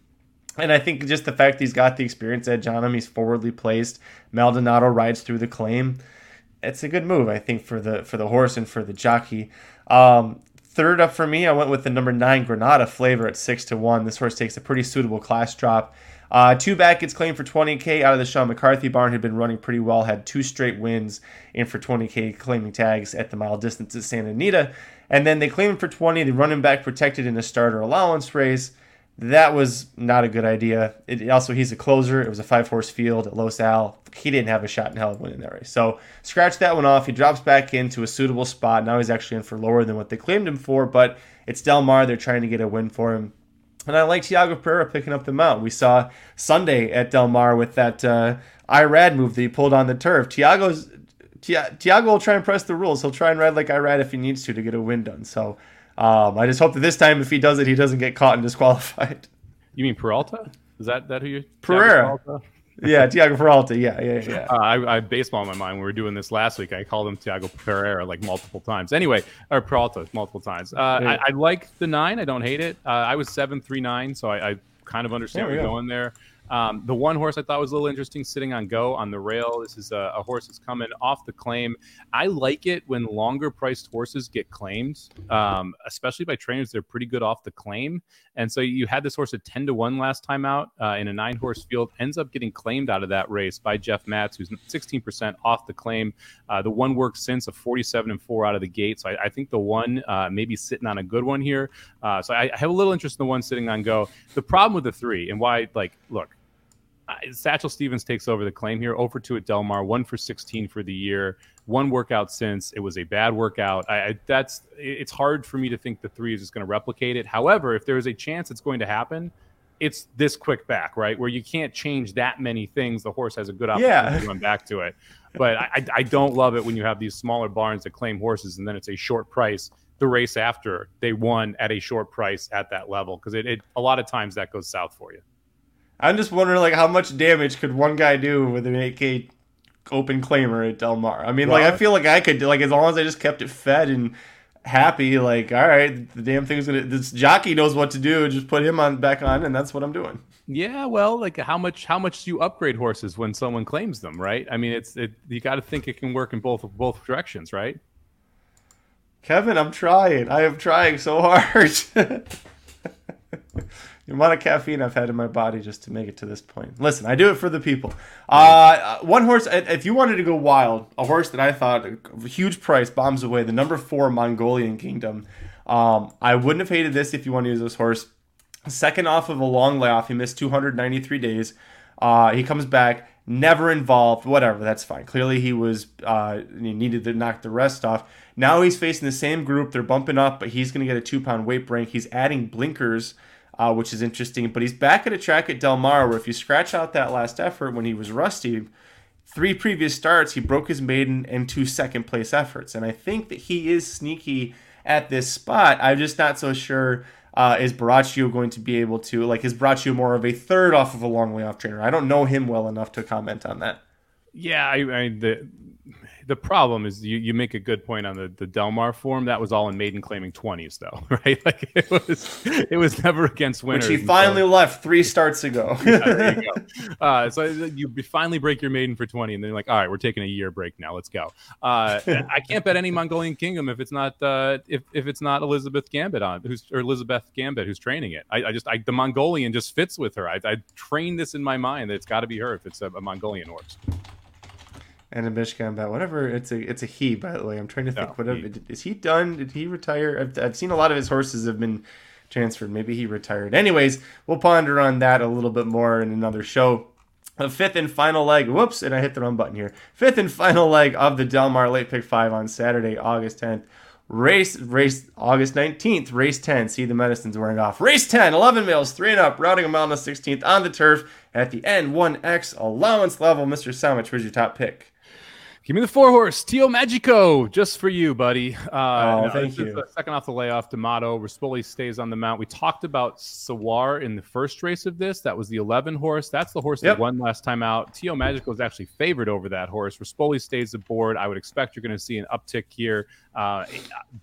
And 0.58 0.72
I 0.72 0.78
think 0.78 1.06
just 1.06 1.24
the 1.24 1.32
fact 1.32 1.60
he's 1.60 1.72
got 1.72 1.96
the 1.96 2.04
experience 2.04 2.48
edge 2.48 2.66
on 2.66 2.84
him, 2.84 2.94
he's 2.94 3.06
forwardly 3.06 3.52
placed. 3.52 4.00
Maldonado 4.32 4.86
rides 4.86 5.22
through 5.22 5.38
the 5.38 5.46
claim. 5.46 5.98
It's 6.62 6.82
a 6.82 6.88
good 6.88 7.06
move, 7.06 7.28
I 7.28 7.38
think, 7.38 7.62
for 7.62 7.80
the 7.80 8.04
for 8.04 8.16
the 8.16 8.28
horse 8.28 8.56
and 8.56 8.68
for 8.68 8.82
the 8.82 8.92
jockey. 8.92 9.50
Um, 9.86 10.40
third 10.56 11.00
up 11.00 11.12
for 11.12 11.26
me, 11.26 11.46
I 11.46 11.52
went 11.52 11.70
with 11.70 11.84
the 11.84 11.90
number 11.90 12.12
nine 12.12 12.44
Granada 12.44 12.86
flavor 12.86 13.26
at 13.26 13.36
six 13.36 13.64
to 13.66 13.76
one. 13.76 14.04
This 14.04 14.18
horse 14.18 14.34
takes 14.34 14.56
a 14.56 14.60
pretty 14.60 14.82
suitable 14.82 15.20
class 15.20 15.54
drop. 15.54 15.94
Uh, 16.30 16.54
two 16.54 16.76
back 16.76 17.00
gets 17.00 17.12
claimed 17.12 17.36
for 17.36 17.42
20k 17.42 18.02
out 18.02 18.12
of 18.12 18.20
the 18.20 18.24
Sean 18.24 18.46
McCarthy 18.46 18.88
barn, 18.88 19.10
who'd 19.10 19.20
been 19.20 19.34
running 19.34 19.58
pretty 19.58 19.80
well, 19.80 20.04
had 20.04 20.24
two 20.24 20.44
straight 20.44 20.78
wins 20.78 21.20
in 21.54 21.66
for 21.66 21.80
20k 21.80 22.38
claiming 22.38 22.70
tags 22.70 23.14
at 23.14 23.30
the 23.30 23.36
mile 23.36 23.58
distance 23.58 23.96
at 23.96 24.04
Santa 24.04 24.30
Anita. 24.30 24.72
And 25.08 25.26
then 25.26 25.40
they 25.40 25.48
claim 25.48 25.70
him 25.70 25.76
for 25.76 25.88
20. 25.88 26.22
They 26.22 26.30
run 26.30 26.52
him 26.52 26.62
back 26.62 26.84
protected 26.84 27.26
in 27.26 27.36
a 27.36 27.42
starter 27.42 27.80
allowance 27.80 28.32
race. 28.32 28.72
That 29.20 29.54
was 29.54 29.86
not 29.98 30.24
a 30.24 30.28
good 30.28 30.46
idea. 30.46 30.94
It, 31.06 31.28
also, 31.28 31.52
he's 31.52 31.70
a 31.72 31.76
closer. 31.76 32.22
It 32.22 32.28
was 32.28 32.38
a 32.38 32.42
five 32.42 32.68
horse 32.68 32.88
field 32.88 33.26
at 33.26 33.36
Los 33.36 33.60
Al. 33.60 33.98
He 34.14 34.30
didn't 34.30 34.48
have 34.48 34.64
a 34.64 34.68
shot 34.68 34.90
in 34.90 34.96
hell 34.96 35.10
of 35.10 35.20
winning 35.20 35.40
that 35.40 35.52
race. 35.52 35.70
So, 35.70 36.00
scratch 36.22 36.56
that 36.58 36.74
one 36.74 36.86
off. 36.86 37.04
He 37.04 37.12
drops 37.12 37.38
back 37.40 37.74
into 37.74 38.02
a 38.02 38.06
suitable 38.06 38.46
spot. 38.46 38.84
Now 38.84 38.96
he's 38.96 39.10
actually 39.10 39.36
in 39.36 39.42
for 39.42 39.58
lower 39.58 39.84
than 39.84 39.96
what 39.96 40.08
they 40.08 40.16
claimed 40.16 40.48
him 40.48 40.56
for, 40.56 40.86
but 40.86 41.18
it's 41.46 41.60
Del 41.60 41.82
Mar. 41.82 42.06
They're 42.06 42.16
trying 42.16 42.40
to 42.40 42.48
get 42.48 42.62
a 42.62 42.66
win 42.66 42.88
for 42.88 43.14
him. 43.14 43.34
And 43.86 43.94
I 43.94 44.02
like 44.02 44.22
Tiago 44.22 44.56
Pereira 44.56 44.86
picking 44.86 45.12
up 45.12 45.24
the 45.24 45.32
mount. 45.32 45.62
We 45.62 45.70
saw 45.70 46.10
Sunday 46.34 46.90
at 46.90 47.10
Del 47.10 47.28
Mar 47.28 47.56
with 47.56 47.74
that 47.74 48.02
uh, 48.02 48.36
Irad 48.70 49.16
move 49.16 49.34
that 49.34 49.42
he 49.42 49.48
pulled 49.48 49.74
on 49.74 49.86
the 49.86 49.94
turf. 49.94 50.30
Tiago's 50.30 50.90
Tiago 51.42 52.06
will 52.06 52.18
try 52.18 52.34
and 52.34 52.44
press 52.44 52.62
the 52.62 52.74
rules. 52.74 53.02
He'll 53.02 53.10
try 53.10 53.30
and 53.30 53.40
ride 53.40 53.54
like 53.54 53.68
Irad 53.68 54.00
if 54.00 54.12
he 54.12 54.16
needs 54.16 54.44
to 54.44 54.52
to 54.52 54.62
get 54.62 54.74
a 54.74 54.80
win 54.80 55.04
done. 55.04 55.24
So 55.24 55.56
um, 56.00 56.38
I 56.38 56.46
just 56.46 56.58
hope 56.58 56.72
that 56.72 56.80
this 56.80 56.96
time, 56.96 57.20
if 57.20 57.28
he 57.28 57.38
does 57.38 57.58
it, 57.58 57.66
he 57.66 57.74
doesn't 57.74 57.98
get 57.98 58.16
caught 58.16 58.34
and 58.34 58.42
disqualified. 58.42 59.28
You 59.74 59.84
mean 59.84 59.94
Peralta? 59.94 60.50
Is 60.78 60.86
that 60.86 61.08
that 61.08 61.20
who 61.20 61.28
you? 61.28 61.44
Pereira. 61.60 62.18
yeah, 62.82 63.06
Tiago 63.06 63.36
Peralta. 63.36 63.76
Yeah, 63.76 64.00
yeah, 64.00 64.20
yeah. 64.26 64.46
Uh, 64.50 64.56
I, 64.56 64.96
I 64.96 65.00
baseball 65.00 65.42
in 65.42 65.48
my 65.48 65.54
mind. 65.54 65.74
When 65.74 65.80
we 65.80 65.84
were 65.84 65.92
doing 65.92 66.14
this 66.14 66.32
last 66.32 66.58
week, 66.58 66.72
I 66.72 66.84
called 66.84 67.06
him 67.06 67.18
Tiago 67.18 67.48
Pereira 67.48 68.04
like 68.04 68.22
multiple 68.22 68.60
times. 68.60 68.92
Anyway, 68.94 69.22
or 69.50 69.60
Peralta 69.60 70.06
multiple 70.14 70.40
times. 70.40 70.72
Uh, 70.72 70.80
I, 70.80 71.18
I, 71.26 71.30
like 71.32 71.76
the 71.78 71.86
nine. 71.86 72.18
I 72.18 72.24
don't 72.24 72.42
hate 72.42 72.60
it. 72.60 72.78
Uh, 72.84 72.88
I 72.88 73.14
was 73.14 73.28
seven 73.28 73.60
three 73.60 73.80
nine, 73.80 74.14
so 74.14 74.30
I, 74.30 74.50
I 74.50 74.56
kind 74.86 75.06
of 75.06 75.12
understand 75.12 75.46
where 75.46 75.54
you're 75.54 75.64
going 75.64 75.86
there. 75.86 76.14
Um, 76.50 76.82
the 76.86 76.94
one 76.94 77.16
horse 77.16 77.38
I 77.38 77.42
thought 77.42 77.60
was 77.60 77.70
a 77.70 77.74
little 77.74 77.86
interesting 77.86 78.24
sitting 78.24 78.52
on 78.52 78.66
go 78.66 78.94
on 78.94 79.10
the 79.10 79.20
rail. 79.20 79.60
This 79.62 79.78
is 79.78 79.92
a, 79.92 80.12
a, 80.16 80.22
horse 80.22 80.48
that's 80.48 80.58
coming 80.58 80.88
off 81.00 81.24
the 81.24 81.32
claim. 81.32 81.76
I 82.12 82.26
like 82.26 82.66
it 82.66 82.82
when 82.86 83.04
longer 83.04 83.50
priced 83.50 83.88
horses 83.90 84.28
get 84.28 84.50
claimed, 84.50 84.98
um, 85.30 85.74
especially 85.86 86.24
by 86.24 86.36
trainers. 86.36 86.72
They're 86.72 86.82
pretty 86.82 87.06
good 87.06 87.22
off 87.22 87.44
the 87.44 87.52
claim. 87.52 88.02
And 88.36 88.50
so 88.50 88.60
you 88.60 88.86
had 88.86 89.02
this 89.02 89.14
horse 89.14 89.34
at 89.34 89.44
10 89.44 89.66
to 89.66 89.74
1 89.74 89.98
last 89.98 90.24
time 90.24 90.44
out 90.44 90.70
uh, 90.80 90.96
in 90.98 91.08
a 91.08 91.12
nine 91.12 91.36
horse 91.36 91.64
field, 91.64 91.90
ends 92.00 92.18
up 92.18 92.32
getting 92.32 92.50
claimed 92.50 92.90
out 92.90 93.02
of 93.02 93.08
that 93.10 93.30
race 93.30 93.58
by 93.58 93.76
Jeff 93.76 94.06
Matz, 94.06 94.36
who's 94.36 94.50
16% 94.68 95.34
off 95.44 95.66
the 95.66 95.72
claim. 95.72 96.12
Uh, 96.48 96.62
the 96.62 96.70
one 96.70 96.94
work 96.94 97.16
since 97.16 97.48
a 97.48 97.52
47 97.52 98.10
and 98.10 98.20
4 98.20 98.46
out 98.46 98.54
of 98.54 98.60
the 98.60 98.68
gate. 98.68 99.00
So 99.00 99.10
I, 99.10 99.24
I 99.24 99.28
think 99.28 99.50
the 99.50 99.58
one 99.58 100.02
uh, 100.08 100.28
maybe 100.30 100.56
sitting 100.56 100.86
on 100.86 100.98
a 100.98 101.02
good 101.02 101.22
one 101.22 101.40
here. 101.40 101.70
Uh, 102.02 102.22
so 102.22 102.34
I, 102.34 102.50
I 102.52 102.56
have 102.56 102.70
a 102.70 102.72
little 102.72 102.92
interest 102.92 103.20
in 103.20 103.26
the 103.26 103.28
one 103.28 103.42
sitting 103.42 103.68
on 103.68 103.82
go. 103.82 104.08
The 104.34 104.42
problem 104.42 104.74
with 104.74 104.84
the 104.84 104.92
three 104.92 105.30
and 105.30 105.38
why, 105.38 105.68
like, 105.74 105.98
look, 106.08 106.36
Satchel 107.32 107.70
Stevens 107.70 108.04
takes 108.04 108.28
over 108.28 108.44
the 108.44 108.50
claim 108.50 108.80
here. 108.80 108.94
Over 108.96 109.20
to 109.20 109.36
at 109.36 109.46
Del 109.46 109.62
Mar, 109.62 109.84
one 109.84 110.04
for 110.04 110.16
16 110.16 110.68
for 110.68 110.82
the 110.82 110.92
year. 110.92 111.38
One 111.66 111.90
workout 111.90 112.32
since 112.32 112.72
it 112.72 112.80
was 112.80 112.98
a 112.98 113.04
bad 113.04 113.32
workout. 113.34 113.84
I, 113.88 113.94
I, 113.94 114.18
that's 114.26 114.62
it's 114.76 115.12
hard 115.12 115.46
for 115.46 115.58
me 115.58 115.68
to 115.68 115.78
think 115.78 116.00
the 116.00 116.08
three 116.08 116.34
is 116.34 116.40
just 116.40 116.52
going 116.52 116.62
to 116.64 116.66
replicate 116.66 117.16
it. 117.16 117.26
However, 117.26 117.74
if 117.74 117.86
there 117.86 117.96
is 117.96 118.06
a 118.06 118.14
chance 118.14 118.50
it's 118.50 118.60
going 118.60 118.80
to 118.80 118.86
happen, 118.86 119.30
it's 119.80 120.08
this 120.16 120.36
quick 120.36 120.66
back, 120.66 120.96
right? 120.96 121.18
Where 121.18 121.28
you 121.28 121.42
can't 121.42 121.72
change 121.72 122.12
that 122.14 122.40
many 122.40 122.66
things. 122.66 123.02
The 123.02 123.12
horse 123.12 123.34
has 123.36 123.48
a 123.48 123.52
good 123.52 123.70
opportunity 123.70 124.14
yeah. 124.14 124.20
to 124.20 124.26
run 124.26 124.38
back 124.38 124.66
to 124.66 124.80
it. 124.80 124.94
But 125.34 125.56
I, 125.56 125.84
I 125.94 126.02
don't 126.02 126.34
love 126.34 126.56
it 126.56 126.64
when 126.64 126.76
you 126.76 126.84
have 126.84 126.98
these 126.98 127.14
smaller 127.14 127.48
barns 127.48 127.84
that 127.84 127.90
claim 127.90 128.18
horses 128.18 128.58
and 128.58 128.68
then 128.68 128.76
it's 128.76 128.88
a 128.88 128.96
short 128.96 129.30
price. 129.30 129.70
The 129.98 130.06
race 130.06 130.36
after 130.36 130.88
they 131.00 131.12
won 131.12 131.56
at 131.58 131.70
a 131.70 131.78
short 131.78 132.10
price 132.10 132.48
at 132.52 132.70
that 132.70 132.88
level 132.88 133.16
because 133.16 133.34
it, 133.34 133.46
it 133.46 133.60
a 133.76 133.80
lot 133.80 133.98
of 133.98 134.06
times 134.06 134.34
that 134.34 134.50
goes 134.50 134.66
south 134.66 134.94
for 134.98 135.12
you. 135.12 135.20
I'm 136.00 136.16
just 136.16 136.32
wondering, 136.32 136.60
like, 136.60 136.74
how 136.74 136.88
much 136.88 137.16
damage 137.16 137.58
could 137.58 137.74
one 137.74 137.96
guy 137.96 138.16
do 138.16 138.46
with 138.48 138.66
an 138.66 138.74
8K 138.74 139.30
open 139.92 140.20
claimer 140.22 140.68
at 140.68 140.78
Del 140.78 140.96
Mar? 140.96 141.24
I 141.24 141.32
mean, 141.32 141.48
well, 141.48 141.60
like, 141.60 141.72
I 141.72 141.76
feel 141.76 141.92
like 141.92 142.06
I 142.06 142.20
could, 142.20 142.40
like, 142.42 142.60
as 142.60 142.70
long 142.70 142.90
as 142.90 142.96
I 142.96 143.02
just 143.02 143.20
kept 143.20 143.42
it 143.42 143.50
fed 143.50 143.88
and 143.88 144.14
happy, 144.64 145.18
like, 145.18 145.52
all 145.52 145.68
right, 145.68 146.12
the 146.14 146.22
damn 146.22 146.46
thing's 146.46 146.66
gonna. 146.66 146.82
This 146.82 147.12
jockey 147.12 147.54
knows 147.54 147.74
what 147.74 147.90
to 147.92 147.98
do. 147.98 148.28
Just 148.28 148.48
put 148.48 148.64
him 148.64 148.80
on 148.80 148.96
back 148.96 149.22
on, 149.22 149.44
and 149.44 149.54
that's 149.54 149.74
what 149.74 149.82
I'm 149.82 149.92
doing. 149.92 150.20
Yeah, 150.52 150.86
well, 150.86 151.18
like 151.18 151.36
how 151.36 151.56
much 151.56 151.86
how 151.86 151.98
much 151.98 152.24
do 152.24 152.30
you 152.32 152.40
upgrade 152.40 152.74
horses 152.76 153.16
when 153.16 153.34
someone 153.34 153.64
claims 153.64 154.00
them, 154.00 154.20
right? 154.20 154.48
I 154.50 154.56
mean, 154.56 154.72
it's 154.72 154.96
it, 154.96 155.12
you 155.28 155.40
got 155.40 155.54
to 155.56 155.62
think 155.62 155.86
it 155.86 155.96
can 155.98 156.12
work 156.12 156.32
in 156.32 156.40
both 156.40 156.62
both 156.62 157.04
directions, 157.04 157.52
right? 157.52 157.78
Kevin, 159.22 159.58
I'm 159.58 159.70
trying. 159.70 160.28
I 160.28 160.42
am 160.42 160.56
trying 160.56 160.98
so 160.98 161.20
hard. 161.20 161.70
the 163.54 164.12
amount 164.12 164.34
of 164.34 164.40
caffeine 164.40 164.82
I've 164.82 164.94
had 164.94 165.08
in 165.08 165.16
my 165.16 165.26
body 165.26 165.60
just 165.60 165.84
to 165.84 165.92
make 165.92 166.08
it 166.08 166.16
to 166.18 166.26
this 166.26 166.40
point. 166.40 166.80
Listen, 166.80 167.06
I 167.06 167.14
do 167.14 167.30
it 167.30 167.36
for 167.36 167.48
the 167.48 167.60
people. 167.60 167.92
Uh, 168.28 168.98
one 169.00 169.24
horse, 169.24 169.46
if 169.50 169.84
you 169.84 169.94
wanted 169.94 170.16
to 170.16 170.22
go 170.22 170.34
wild, 170.34 170.86
a 170.98 171.04
horse 171.04 171.30
that 171.30 171.40
I 171.40 171.52
thought 171.52 171.86
a 171.86 172.28
huge 172.28 172.60
price 172.60 172.90
bombs 172.90 173.22
away, 173.22 173.42
the 173.42 173.52
number 173.52 173.76
four 173.76 174.10
Mongolian 174.10 174.76
Kingdom. 174.76 175.26
Um, 175.66 176.12
I 176.20 176.34
wouldn't 176.34 176.60
have 176.60 176.68
hated 176.68 176.92
this 176.92 177.14
if 177.14 177.24
you 177.24 177.32
want 177.32 177.44
to 177.44 177.50
use 177.50 177.60
this 177.60 177.76
horse. 177.76 178.06
Second 178.66 179.06
off 179.06 179.28
of 179.28 179.40
a 179.40 179.44
long 179.44 179.78
layoff, 179.78 180.08
he 180.08 180.14
missed 180.14 180.36
293 180.38 181.18
days. 181.18 181.54
Uh, 182.00 182.32
he 182.32 182.42
comes 182.42 182.66
back, 182.66 183.08
never 183.26 183.70
involved, 183.70 184.24
whatever, 184.24 184.64
that's 184.64 184.84
fine. 184.84 185.04
Clearly, 185.04 185.40
he 185.40 185.52
was 185.52 185.86
uh, 186.04 186.40
he 186.58 186.72
needed 186.72 187.04
to 187.04 187.12
knock 187.12 187.42
the 187.42 187.50
rest 187.50 187.84
off. 187.84 188.08
Now 188.36 188.62
he's 188.62 188.78
facing 188.78 189.06
the 189.06 189.12
same 189.12 189.44
group. 189.44 189.72
They're 189.72 189.82
bumping 189.82 190.18
up, 190.18 190.40
but 190.40 190.50
he's 190.50 190.72
going 190.72 190.86
to 190.86 190.92
get 190.92 190.96
a 190.96 191.04
two 191.04 191.20
pound 191.20 191.46
weight 191.46 191.66
break. 191.66 191.90
He's 191.90 192.08
adding 192.12 192.46
blinkers 192.46 193.14
uh, 193.60 193.74
which 193.74 193.92
is 193.92 194.00
interesting. 194.00 194.50
But 194.50 194.62
he's 194.62 194.72
back 194.72 195.06
at 195.06 195.12
a 195.12 195.18
track 195.18 195.50
at 195.50 195.60
Del 195.60 195.76
Mar 195.76 196.08
where 196.08 196.16
if 196.16 196.26
you 196.26 196.32
scratch 196.32 196.72
out 196.72 196.94
that 196.94 197.12
last 197.12 197.38
effort 197.38 197.74
when 197.74 197.84
he 197.84 197.92
was 197.92 198.10
rusty, 198.10 198.66
three 199.26 199.52
previous 199.52 199.94
starts, 199.94 200.32
he 200.32 200.40
broke 200.40 200.68
his 200.68 200.80
maiden 200.80 201.26
and 201.26 201.46
two 201.46 201.66
second 201.66 202.06
place 202.06 202.32
efforts. 202.32 202.74
And 202.74 202.86
I 202.86 202.92
think 202.92 203.28
that 203.28 203.38
he 203.38 203.70
is 203.70 203.86
sneaky 203.86 204.54
at 204.82 205.10
this 205.10 205.30
spot. 205.30 205.78
I'm 205.82 205.98
just 205.98 206.16
not 206.16 206.38
so 206.38 206.54
sure. 206.54 207.04
Uh, 207.34 207.56
is 207.60 207.72
Baraccio 207.72 208.32
going 208.32 208.50
to 208.50 208.60
be 208.60 208.76
able 208.80 208.98
to 208.98 209.24
like 209.24 209.44
is 209.44 209.54
Baraccio 209.54 209.94
more 209.94 210.14
of 210.14 210.24
a 210.24 210.32
third 210.32 210.74
off 210.74 210.94
of 210.94 211.02
a 211.02 211.06
long 211.06 211.32
way 211.32 211.42
off 211.42 211.58
trainer? 211.58 211.80
I 211.80 211.90
don't 211.90 212.08
know 212.08 212.24
him 212.24 212.46
well 212.46 212.68
enough 212.68 212.92
to 212.92 213.02
comment 213.02 213.46
on 213.46 213.60
that. 213.60 213.82
Yeah, 214.32 214.66
I, 214.66 214.76
I 214.76 215.08
the 215.08 215.48
the 216.30 216.36
problem 216.36 216.86
is 216.86 217.04
you, 217.04 217.18
you 217.18 217.34
make 217.34 217.54
a 217.54 217.58
good 217.58 217.84
point 217.84 218.06
on 218.06 218.16
the, 218.16 218.28
the 218.36 218.46
Del 218.46 218.70
Mar 218.70 218.92
form. 218.92 219.24
That 219.24 219.40
was 219.40 219.50
all 219.50 219.68
in 219.68 219.76
maiden 219.76 220.00
claiming 220.00 220.30
20s 220.30 220.78
though, 220.78 221.02
right? 221.24 221.44
Like 221.44 221.68
it 221.74 221.90
was 221.90 222.46
it 222.46 222.76
was 222.76 223.02
never 223.02 223.24
against 223.24 223.64
winners. 223.64 223.88
Which 223.88 223.98
he 223.98 224.06
finally 224.06 224.42
so, 224.42 224.46
left 224.46 224.80
three 224.80 225.02
starts 225.02 225.42
ago. 225.42 225.76
yeah, 225.84 226.40
you 226.40 226.52
uh, 227.00 227.30
so 227.30 227.46
you 227.46 227.92
finally 228.04 228.38
break 228.38 228.62
your 228.62 228.70
maiden 228.70 228.94
for 228.94 229.06
20 229.06 229.34
and 229.34 229.42
then 229.42 229.48
you're 229.48 229.56
like, 229.56 229.68
all 229.68 229.74
right, 229.74 229.90
we're 229.90 229.96
taking 229.96 230.22
a 230.22 230.26
year 230.26 230.52
break 230.52 230.78
now. 230.78 230.94
Let's 230.94 231.08
go. 231.08 231.32
Uh, 231.60 231.98
I 232.06 232.38
can't 232.38 232.64
bet 232.64 232.76
any 232.76 232.92
Mongolian 232.92 233.34
kingdom 233.34 233.68
if 233.68 233.80
it's 233.80 233.90
not 233.90 234.22
uh, 234.22 234.58
if, 234.68 234.82
if 234.92 235.08
it's 235.08 235.20
not 235.20 235.42
Elizabeth 235.42 235.90
Gambit 235.90 236.22
on 236.22 236.42
who's 236.42 236.62
or 236.72 236.78
Elizabeth 236.78 237.28
Gambit 237.34 237.66
who's 237.66 237.80
training 237.80 238.12
it. 238.12 238.24
I, 238.30 238.44
I 238.44 238.52
just 238.52 238.68
I, 238.68 238.78
the 238.78 238.92
Mongolian 238.92 239.52
just 239.52 239.74
fits 239.74 239.98
with 239.98 240.14
her. 240.14 240.28
I, 240.28 240.38
I 240.44 240.56
trained 240.76 241.18
this 241.18 241.34
in 241.34 241.42
my 241.42 241.56
mind 241.56 241.90
that 241.90 241.94
it's 241.94 242.06
got 242.06 242.20
to 242.20 242.28
be 242.28 242.38
her 242.38 242.54
if 242.54 242.66
it's 242.66 242.82
a, 242.82 242.86
a 242.86 243.00
Mongolian 243.00 243.48
horse 243.48 243.76
and 245.12 245.26
a 245.26 245.30
Mishkan 245.30 245.70
about 245.70 245.90
whatever. 245.90 246.28
It's 246.28 246.52
a 246.52 246.58
it's 246.58 246.82
a 246.82 246.86
he, 246.86 247.14
by 247.14 247.32
the 247.32 247.44
way. 247.44 247.58
I'm 247.58 247.66
trying 247.66 247.86
to 247.86 247.92
think. 247.92 248.08
No, 248.08 248.14
whatever 248.14 248.38
he, 248.38 248.60
is 248.68 248.82
he 248.82 248.94
done? 248.94 249.36
Did 249.36 249.52
he 249.52 249.66
retire? 249.66 250.18
I've, 250.20 250.38
I've 250.38 250.56
seen 250.56 250.70
a 250.70 250.76
lot 250.76 250.90
of 250.90 250.96
his 250.96 251.08
horses 251.08 251.46
have 251.46 251.58
been 251.58 251.84
transferred. 252.28 252.70
Maybe 252.70 252.94
he 252.94 253.06
retired. 253.06 253.54
Anyways, 253.54 254.00
we'll 254.26 254.38
ponder 254.38 254.78
on 254.80 255.00
that 255.00 255.20
a 255.20 255.26
little 255.26 255.50
bit 255.50 255.66
more 255.66 256.00
in 256.00 256.12
another 256.12 256.42
show. 256.42 256.86
The 257.36 257.48
fifth 257.48 257.76
and 257.76 257.90
final 257.90 258.24
leg. 258.24 258.48
Whoops, 258.48 258.82
and 258.82 258.94
I 258.94 259.00
hit 259.00 259.14
the 259.14 259.22
wrong 259.22 259.36
button 259.36 259.56
here. 259.56 259.72
Fifth 259.94 260.18
and 260.18 260.30
final 260.30 260.68
leg 260.68 260.94
of 260.96 261.16
the 261.16 261.24
Del 261.24 261.50
Mar 261.50 261.68
Late 261.68 261.90
Pick 261.90 262.04
Five 262.04 262.32
on 262.32 262.48
Saturday, 262.48 262.96
August 262.96 263.40
10th. 263.40 263.62
Race, 264.08 264.58
race, 264.58 265.08
August 265.16 265.54
19th, 265.54 266.12
race 266.12 266.38
10. 266.40 266.68
See 266.68 266.84
the 266.84 266.94
medicines 266.94 267.38
wearing 267.38 267.60
off. 267.60 267.80
Race 267.80 268.08
10, 268.08 268.34
11 268.34 268.66
males, 268.66 268.90
3 268.90 269.12
and 269.12 269.20
up, 269.20 269.38
routing 269.38 269.64
a 269.64 269.68
mile 269.68 269.84
on 269.84 269.88
the 269.88 269.94
16th 269.94 270.44
on 270.44 270.64
the 270.64 270.70
turf 270.70 271.08
at 271.32 271.52
the 271.52 271.60
N1X 271.60 272.58
allowance 272.58 273.20
level. 273.20 273.46
Mr. 273.46 273.72
Somich, 273.72 274.10
where's 274.10 274.24
your 274.24 274.32
top 274.32 274.58
pick? 274.58 274.89
Give 275.70 275.76
me 275.76 275.82
the 275.82 275.86
four 275.86 276.10
horse, 276.10 276.42
Tio 276.42 276.66
Magico, 276.66 277.46
just 277.46 277.78
for 277.78 277.88
you, 277.88 278.12
buddy. 278.12 278.56
Uh, 278.72 279.22
oh, 279.26 279.30
thank 279.32 279.56
you. 279.56 279.80
second 279.94 280.14
off 280.14 280.26
the 280.26 280.32
layoff, 280.32 280.68
D'Amato. 280.68 281.16
Rispoli 281.16 281.64
stays 281.64 282.00
on 282.00 282.10
the 282.10 282.16
mount. 282.16 282.40
We 282.40 282.46
talked 282.46 282.82
about 282.82 283.18
Sawar 283.18 284.02
in 284.02 284.16
the 284.16 284.22
first 284.22 284.64
race 284.64 284.84
of 284.84 284.98
this. 284.98 285.20
That 285.20 285.38
was 285.38 285.48
the 285.48 285.58
11 285.58 285.94
horse. 285.94 286.28
That's 286.28 286.52
the 286.52 286.60
horse 286.60 286.82
yep. 286.82 286.96
that 286.96 287.00
won 287.00 287.18
last 287.18 287.44
time 287.44 287.62
out. 287.62 287.94
Tio 287.94 288.16
Magico 288.16 288.50
is 288.50 288.58
actually 288.58 288.86
favored 288.86 289.28
over 289.28 289.48
that 289.48 289.68
horse. 289.68 289.98
Rispoli 289.98 290.42
stays 290.42 290.74
aboard. 290.74 291.16
I 291.16 291.28
would 291.28 291.36
expect 291.36 291.76
you're 291.76 291.82
going 291.82 291.96
to 291.96 292.00
see 292.00 292.18
an 292.18 292.26
uptick 292.34 292.64
here. 292.70 293.06
Uh, 293.36 293.64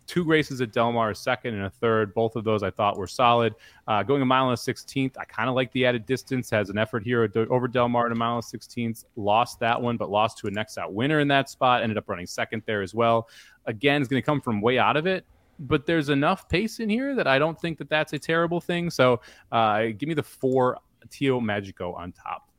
two 0.05 0.25
races 0.25 0.59
at 0.59 0.73
Del 0.73 0.91
Mar, 0.91 1.11
a 1.11 1.15
second 1.15 1.53
and 1.53 1.63
a 1.63 1.69
third. 1.69 2.13
Both 2.13 2.35
of 2.35 2.43
those 2.43 2.61
I 2.61 2.71
thought 2.71 2.97
were 2.97 3.07
solid. 3.07 3.55
Uh, 3.87 4.03
going 4.03 4.21
a 4.21 4.25
mile 4.25 4.49
and 4.49 4.57
a 4.57 4.61
16th, 4.61 5.17
I 5.17 5.25
kind 5.25 5.47
of 5.47 5.55
like 5.55 5.71
the 5.71 5.85
added 5.85 6.05
distance. 6.05 6.49
Has 6.49 6.69
an 6.69 6.77
effort 6.77 7.03
here 7.03 7.29
over 7.49 7.67
Del 7.67 7.87
Mar 7.87 8.05
in 8.07 8.11
a 8.11 8.15
mile 8.15 8.35
and 8.35 8.43
16th. 8.43 9.05
Lost 9.15 9.59
that 9.61 9.81
one, 9.81 9.97
but 9.97 10.09
lost 10.09 10.37
to 10.39 10.47
a 10.47 10.51
next 10.51 10.77
out 10.77 10.93
winner 10.93 11.19
in 11.19 11.27
that 11.29 11.49
spot. 11.49 11.83
Ended 11.83 11.97
up 11.97 12.09
running 12.09 12.27
second 12.27 12.63
there 12.65 12.81
as 12.81 12.93
well. 12.93 13.29
Again, 13.65 14.01
is 14.01 14.07
going 14.07 14.21
to 14.21 14.25
come 14.25 14.41
from 14.41 14.61
way 14.61 14.77
out 14.77 14.97
of 14.97 15.07
it 15.07 15.25
but 15.59 15.85
there's 15.85 16.09
enough 16.09 16.47
pace 16.49 16.79
in 16.79 16.89
here 16.89 17.15
that 17.15 17.27
I 17.27 17.39
don't 17.39 17.59
think 17.59 17.77
that 17.79 17.89
that's 17.89 18.13
a 18.13 18.19
terrible 18.19 18.61
thing. 18.61 18.89
So 18.89 19.21
uh, 19.51 19.85
give 19.97 20.07
me 20.07 20.13
the 20.13 20.23
four 20.23 20.77
Tio 21.09 21.39
Magico 21.39 21.93
on 21.93 22.11
top. 22.11 22.49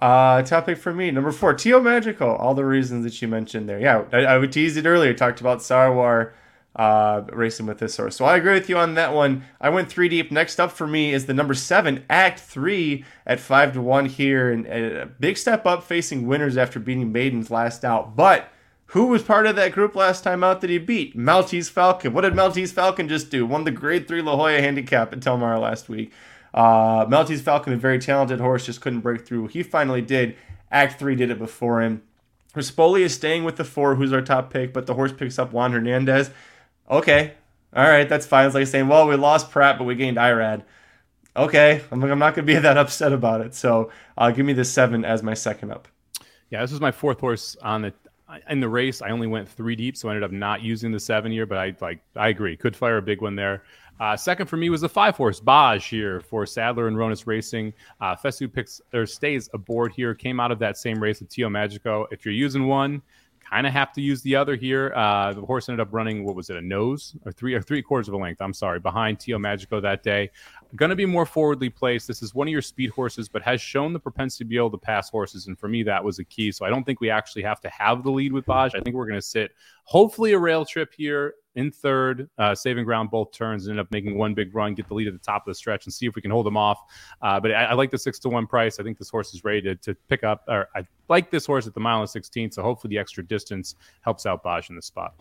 Uh, 0.00 0.42
topic 0.42 0.78
for 0.78 0.92
me, 0.92 1.10
number 1.10 1.30
four, 1.30 1.54
Tio 1.54 1.80
Magico. 1.80 2.34
All 2.36 2.54
the 2.54 2.64
reasons 2.64 3.04
that 3.04 3.20
you 3.22 3.28
mentioned 3.28 3.68
there. 3.68 3.78
Yeah, 3.78 4.04
I, 4.12 4.36
I 4.36 4.46
teased 4.46 4.76
it 4.76 4.86
earlier. 4.86 5.14
Talked 5.14 5.40
about 5.40 5.58
Sarwar 5.58 6.32
uh, 6.74 7.22
racing 7.32 7.66
with 7.66 7.78
this 7.78 7.96
horse. 7.96 8.16
So 8.16 8.24
I 8.24 8.36
agree 8.36 8.54
with 8.54 8.68
you 8.68 8.78
on 8.78 8.94
that 8.94 9.12
one. 9.12 9.44
I 9.60 9.68
went 9.68 9.88
three 9.88 10.08
deep. 10.08 10.30
Next 10.30 10.58
up 10.58 10.72
for 10.72 10.86
me 10.86 11.12
is 11.12 11.26
the 11.26 11.34
number 11.34 11.54
seven, 11.54 12.04
Act 12.08 12.40
Three, 12.40 13.04
at 13.26 13.40
five 13.40 13.72
to 13.74 13.80
one 13.80 14.06
here, 14.06 14.50
and, 14.50 14.66
and 14.66 14.96
a 14.96 15.06
big 15.06 15.36
step 15.36 15.66
up 15.66 15.82
facing 15.82 16.26
winners 16.26 16.56
after 16.56 16.80
beating 16.80 17.12
Maidens 17.12 17.50
last 17.50 17.84
out. 17.84 18.16
But 18.16 18.48
who 18.86 19.06
was 19.06 19.22
part 19.22 19.46
of 19.46 19.56
that 19.56 19.72
group 19.72 19.94
last 19.94 20.24
time 20.24 20.42
out 20.42 20.60
that 20.60 20.70
he 20.70 20.78
beat? 20.78 21.16
Maltese 21.16 21.68
Falcon. 21.68 22.12
What 22.12 22.22
did 22.22 22.34
Maltese 22.34 22.72
Falcon 22.72 23.08
just 23.08 23.30
do? 23.30 23.46
Won 23.46 23.64
the 23.64 23.70
Grade 23.70 24.08
Three 24.08 24.22
La 24.22 24.36
Jolla 24.36 24.60
handicap 24.60 25.12
at 25.12 25.20
Del 25.20 25.38
Mar 25.38 25.58
last 25.58 25.88
week. 25.88 26.12
Uh, 26.54 27.06
Maltese 27.08 27.40
Falcon, 27.40 27.72
a 27.72 27.76
very 27.76 27.98
talented 27.98 28.40
horse, 28.40 28.66
just 28.66 28.80
couldn't 28.80 29.00
break 29.00 29.26
through. 29.26 29.48
He 29.48 29.62
finally 29.62 30.02
did. 30.02 30.36
Act 30.70 30.98
3 30.98 31.14
did 31.16 31.30
it 31.30 31.38
before 31.38 31.82
him. 31.82 32.02
Rispoli 32.54 33.00
is 33.00 33.14
staying 33.14 33.44
with 33.44 33.56
the 33.56 33.64
four, 33.64 33.94
who's 33.94 34.12
our 34.12 34.20
top 34.20 34.52
pick, 34.52 34.72
but 34.72 34.86
the 34.86 34.94
horse 34.94 35.12
picks 35.12 35.38
up 35.38 35.52
Juan 35.52 35.72
Hernandez. 35.72 36.30
Okay, 36.92 37.32
all 37.74 37.88
right, 37.88 38.06
that's 38.06 38.26
fine. 38.26 38.44
It's 38.44 38.54
like 38.54 38.66
saying, 38.66 38.86
well, 38.86 39.08
we 39.08 39.16
lost 39.16 39.50
Prat, 39.50 39.78
but 39.78 39.84
we 39.84 39.94
gained 39.94 40.18
Irad. 40.18 40.62
Okay, 41.34 41.80
I'm, 41.90 42.00
like, 42.00 42.10
I'm 42.10 42.18
not 42.18 42.34
to 42.34 42.42
be 42.42 42.54
that 42.58 42.76
upset 42.76 43.14
about 43.14 43.40
it. 43.40 43.54
So 43.54 43.90
uh, 44.18 44.30
give 44.30 44.44
me 44.44 44.52
the 44.52 44.64
seven 44.64 45.02
as 45.02 45.22
my 45.22 45.32
second 45.32 45.70
up. 45.70 45.88
Yeah, 46.50 46.60
this 46.60 46.70
was 46.70 46.82
my 46.82 46.92
fourth 46.92 47.18
horse 47.18 47.56
on 47.62 47.80
the 47.80 47.94
in 48.50 48.60
the 48.60 48.68
race. 48.68 49.00
I 49.00 49.08
only 49.08 49.26
went 49.26 49.48
three 49.48 49.74
deep, 49.74 49.96
so 49.96 50.08
I 50.08 50.12
ended 50.12 50.24
up 50.24 50.32
not 50.32 50.60
using 50.60 50.92
the 50.92 51.00
seven 51.00 51.32
year. 51.32 51.46
But 51.46 51.56
I 51.56 51.74
like 51.80 52.00
I 52.14 52.28
agree, 52.28 52.58
could 52.58 52.76
fire 52.76 52.98
a 52.98 53.02
big 53.02 53.22
one 53.22 53.36
there. 53.36 53.62
Uh, 53.98 54.14
second 54.16 54.48
for 54.48 54.58
me 54.58 54.68
was 54.68 54.82
the 54.82 54.88
five 54.88 55.16
horse 55.16 55.40
Baj 55.40 55.88
here 55.88 56.20
for 56.20 56.44
Sadler 56.44 56.88
and 56.88 56.96
Hronis 56.96 57.26
Racing. 57.26 57.72
Uh, 58.02 58.14
Fesu 58.16 58.52
picks 58.52 58.82
or 58.92 59.06
stays 59.06 59.48
aboard 59.54 59.92
here. 59.92 60.14
Came 60.14 60.40
out 60.40 60.52
of 60.52 60.58
that 60.58 60.76
same 60.76 61.02
race 61.02 61.20
with 61.20 61.30
Tio 61.30 61.48
Magico. 61.48 62.06
If 62.10 62.26
you're 62.26 62.34
using 62.34 62.66
one, 62.66 63.00
kind 63.52 63.66
of 63.66 63.72
have 63.74 63.92
to 63.92 64.00
use 64.00 64.22
the 64.22 64.34
other 64.34 64.56
here. 64.56 64.92
Uh, 64.96 65.32
the 65.34 65.42
horse 65.42 65.68
ended 65.68 65.86
up 65.86 65.92
running 65.92 66.24
what 66.24 66.34
was 66.34 66.48
it 66.48 66.56
a 66.56 66.62
nose 66.62 67.14
or 67.26 67.32
three 67.32 67.52
or 67.54 67.60
three 67.60 67.82
quarters 67.82 68.08
of 68.08 68.14
a 68.14 68.16
length? 68.16 68.40
I'm 68.40 68.54
sorry, 68.54 68.80
behind 68.80 69.20
Tio 69.20 69.38
Magico 69.38 69.78
that 69.80 70.02
day. 70.02 70.30
Going 70.74 70.90
to 70.90 70.96
be 70.96 71.04
more 71.04 71.26
forwardly 71.26 71.68
placed. 71.68 72.08
This 72.08 72.22
is 72.22 72.34
one 72.34 72.48
of 72.48 72.52
your 72.52 72.62
speed 72.62 72.90
horses, 72.90 73.28
but 73.28 73.42
has 73.42 73.60
shown 73.60 73.92
the 73.92 73.98
propensity 74.00 74.44
to 74.44 74.48
be 74.48 74.56
able 74.56 74.70
to 74.70 74.78
pass 74.78 75.10
horses, 75.10 75.46
and 75.46 75.58
for 75.58 75.68
me 75.68 75.82
that 75.82 76.02
was 76.02 76.18
a 76.18 76.24
key. 76.24 76.50
So 76.50 76.64
I 76.64 76.70
don't 76.70 76.84
think 76.84 77.00
we 77.00 77.10
actually 77.10 77.42
have 77.42 77.60
to 77.60 77.68
have 77.68 78.02
the 78.02 78.10
lead 78.10 78.32
with 78.32 78.46
Baj. 78.46 78.74
I 78.74 78.80
think 78.80 78.96
we're 78.96 79.06
going 79.06 79.20
to 79.20 79.26
sit 79.26 79.52
hopefully 79.84 80.32
a 80.32 80.38
rail 80.38 80.64
trip 80.64 80.94
here 80.96 81.34
in 81.56 81.70
third, 81.70 82.30
uh, 82.38 82.54
saving 82.54 82.84
ground 82.84 83.10
both 83.10 83.32
turns, 83.32 83.66
and 83.66 83.72
end 83.72 83.80
up 83.80 83.90
making 83.90 84.16
one 84.16 84.32
big 84.32 84.54
run, 84.54 84.74
get 84.74 84.88
the 84.88 84.94
lead 84.94 85.08
at 85.08 85.12
the 85.12 85.18
top 85.18 85.46
of 85.46 85.50
the 85.50 85.54
stretch, 85.54 85.84
and 85.84 85.92
see 85.92 86.06
if 86.06 86.14
we 86.14 86.22
can 86.22 86.30
hold 86.30 86.46
them 86.46 86.56
off. 86.56 86.78
Uh, 87.20 87.38
but 87.38 87.52
I, 87.52 87.64
I, 87.64 87.72
like 87.74 87.90
the 87.90 87.98
six 87.98 88.18
to 88.20 88.30
one 88.30 88.46
price. 88.46 88.80
I 88.80 88.82
think 88.82 88.96
this 88.96 89.10
horse 89.10 89.34
is 89.34 89.44
ready 89.44 89.60
to, 89.62 89.76
to 89.76 89.94
pick 90.08 90.24
up, 90.24 90.44
or 90.48 90.68
I 90.74 90.86
like 91.08 91.30
this 91.30 91.44
horse 91.44 91.66
at 91.66 91.74
the 91.74 91.80
mile 91.80 92.00
and 92.00 92.08
16. 92.08 92.52
So 92.52 92.62
hopefully 92.62 92.94
the 92.94 92.98
extra 92.98 93.22
distance 93.22 93.74
helps 94.00 94.24
out 94.24 94.42
Baj 94.42 94.70
in 94.70 94.76
the 94.76 94.82
spot. 94.82 95.14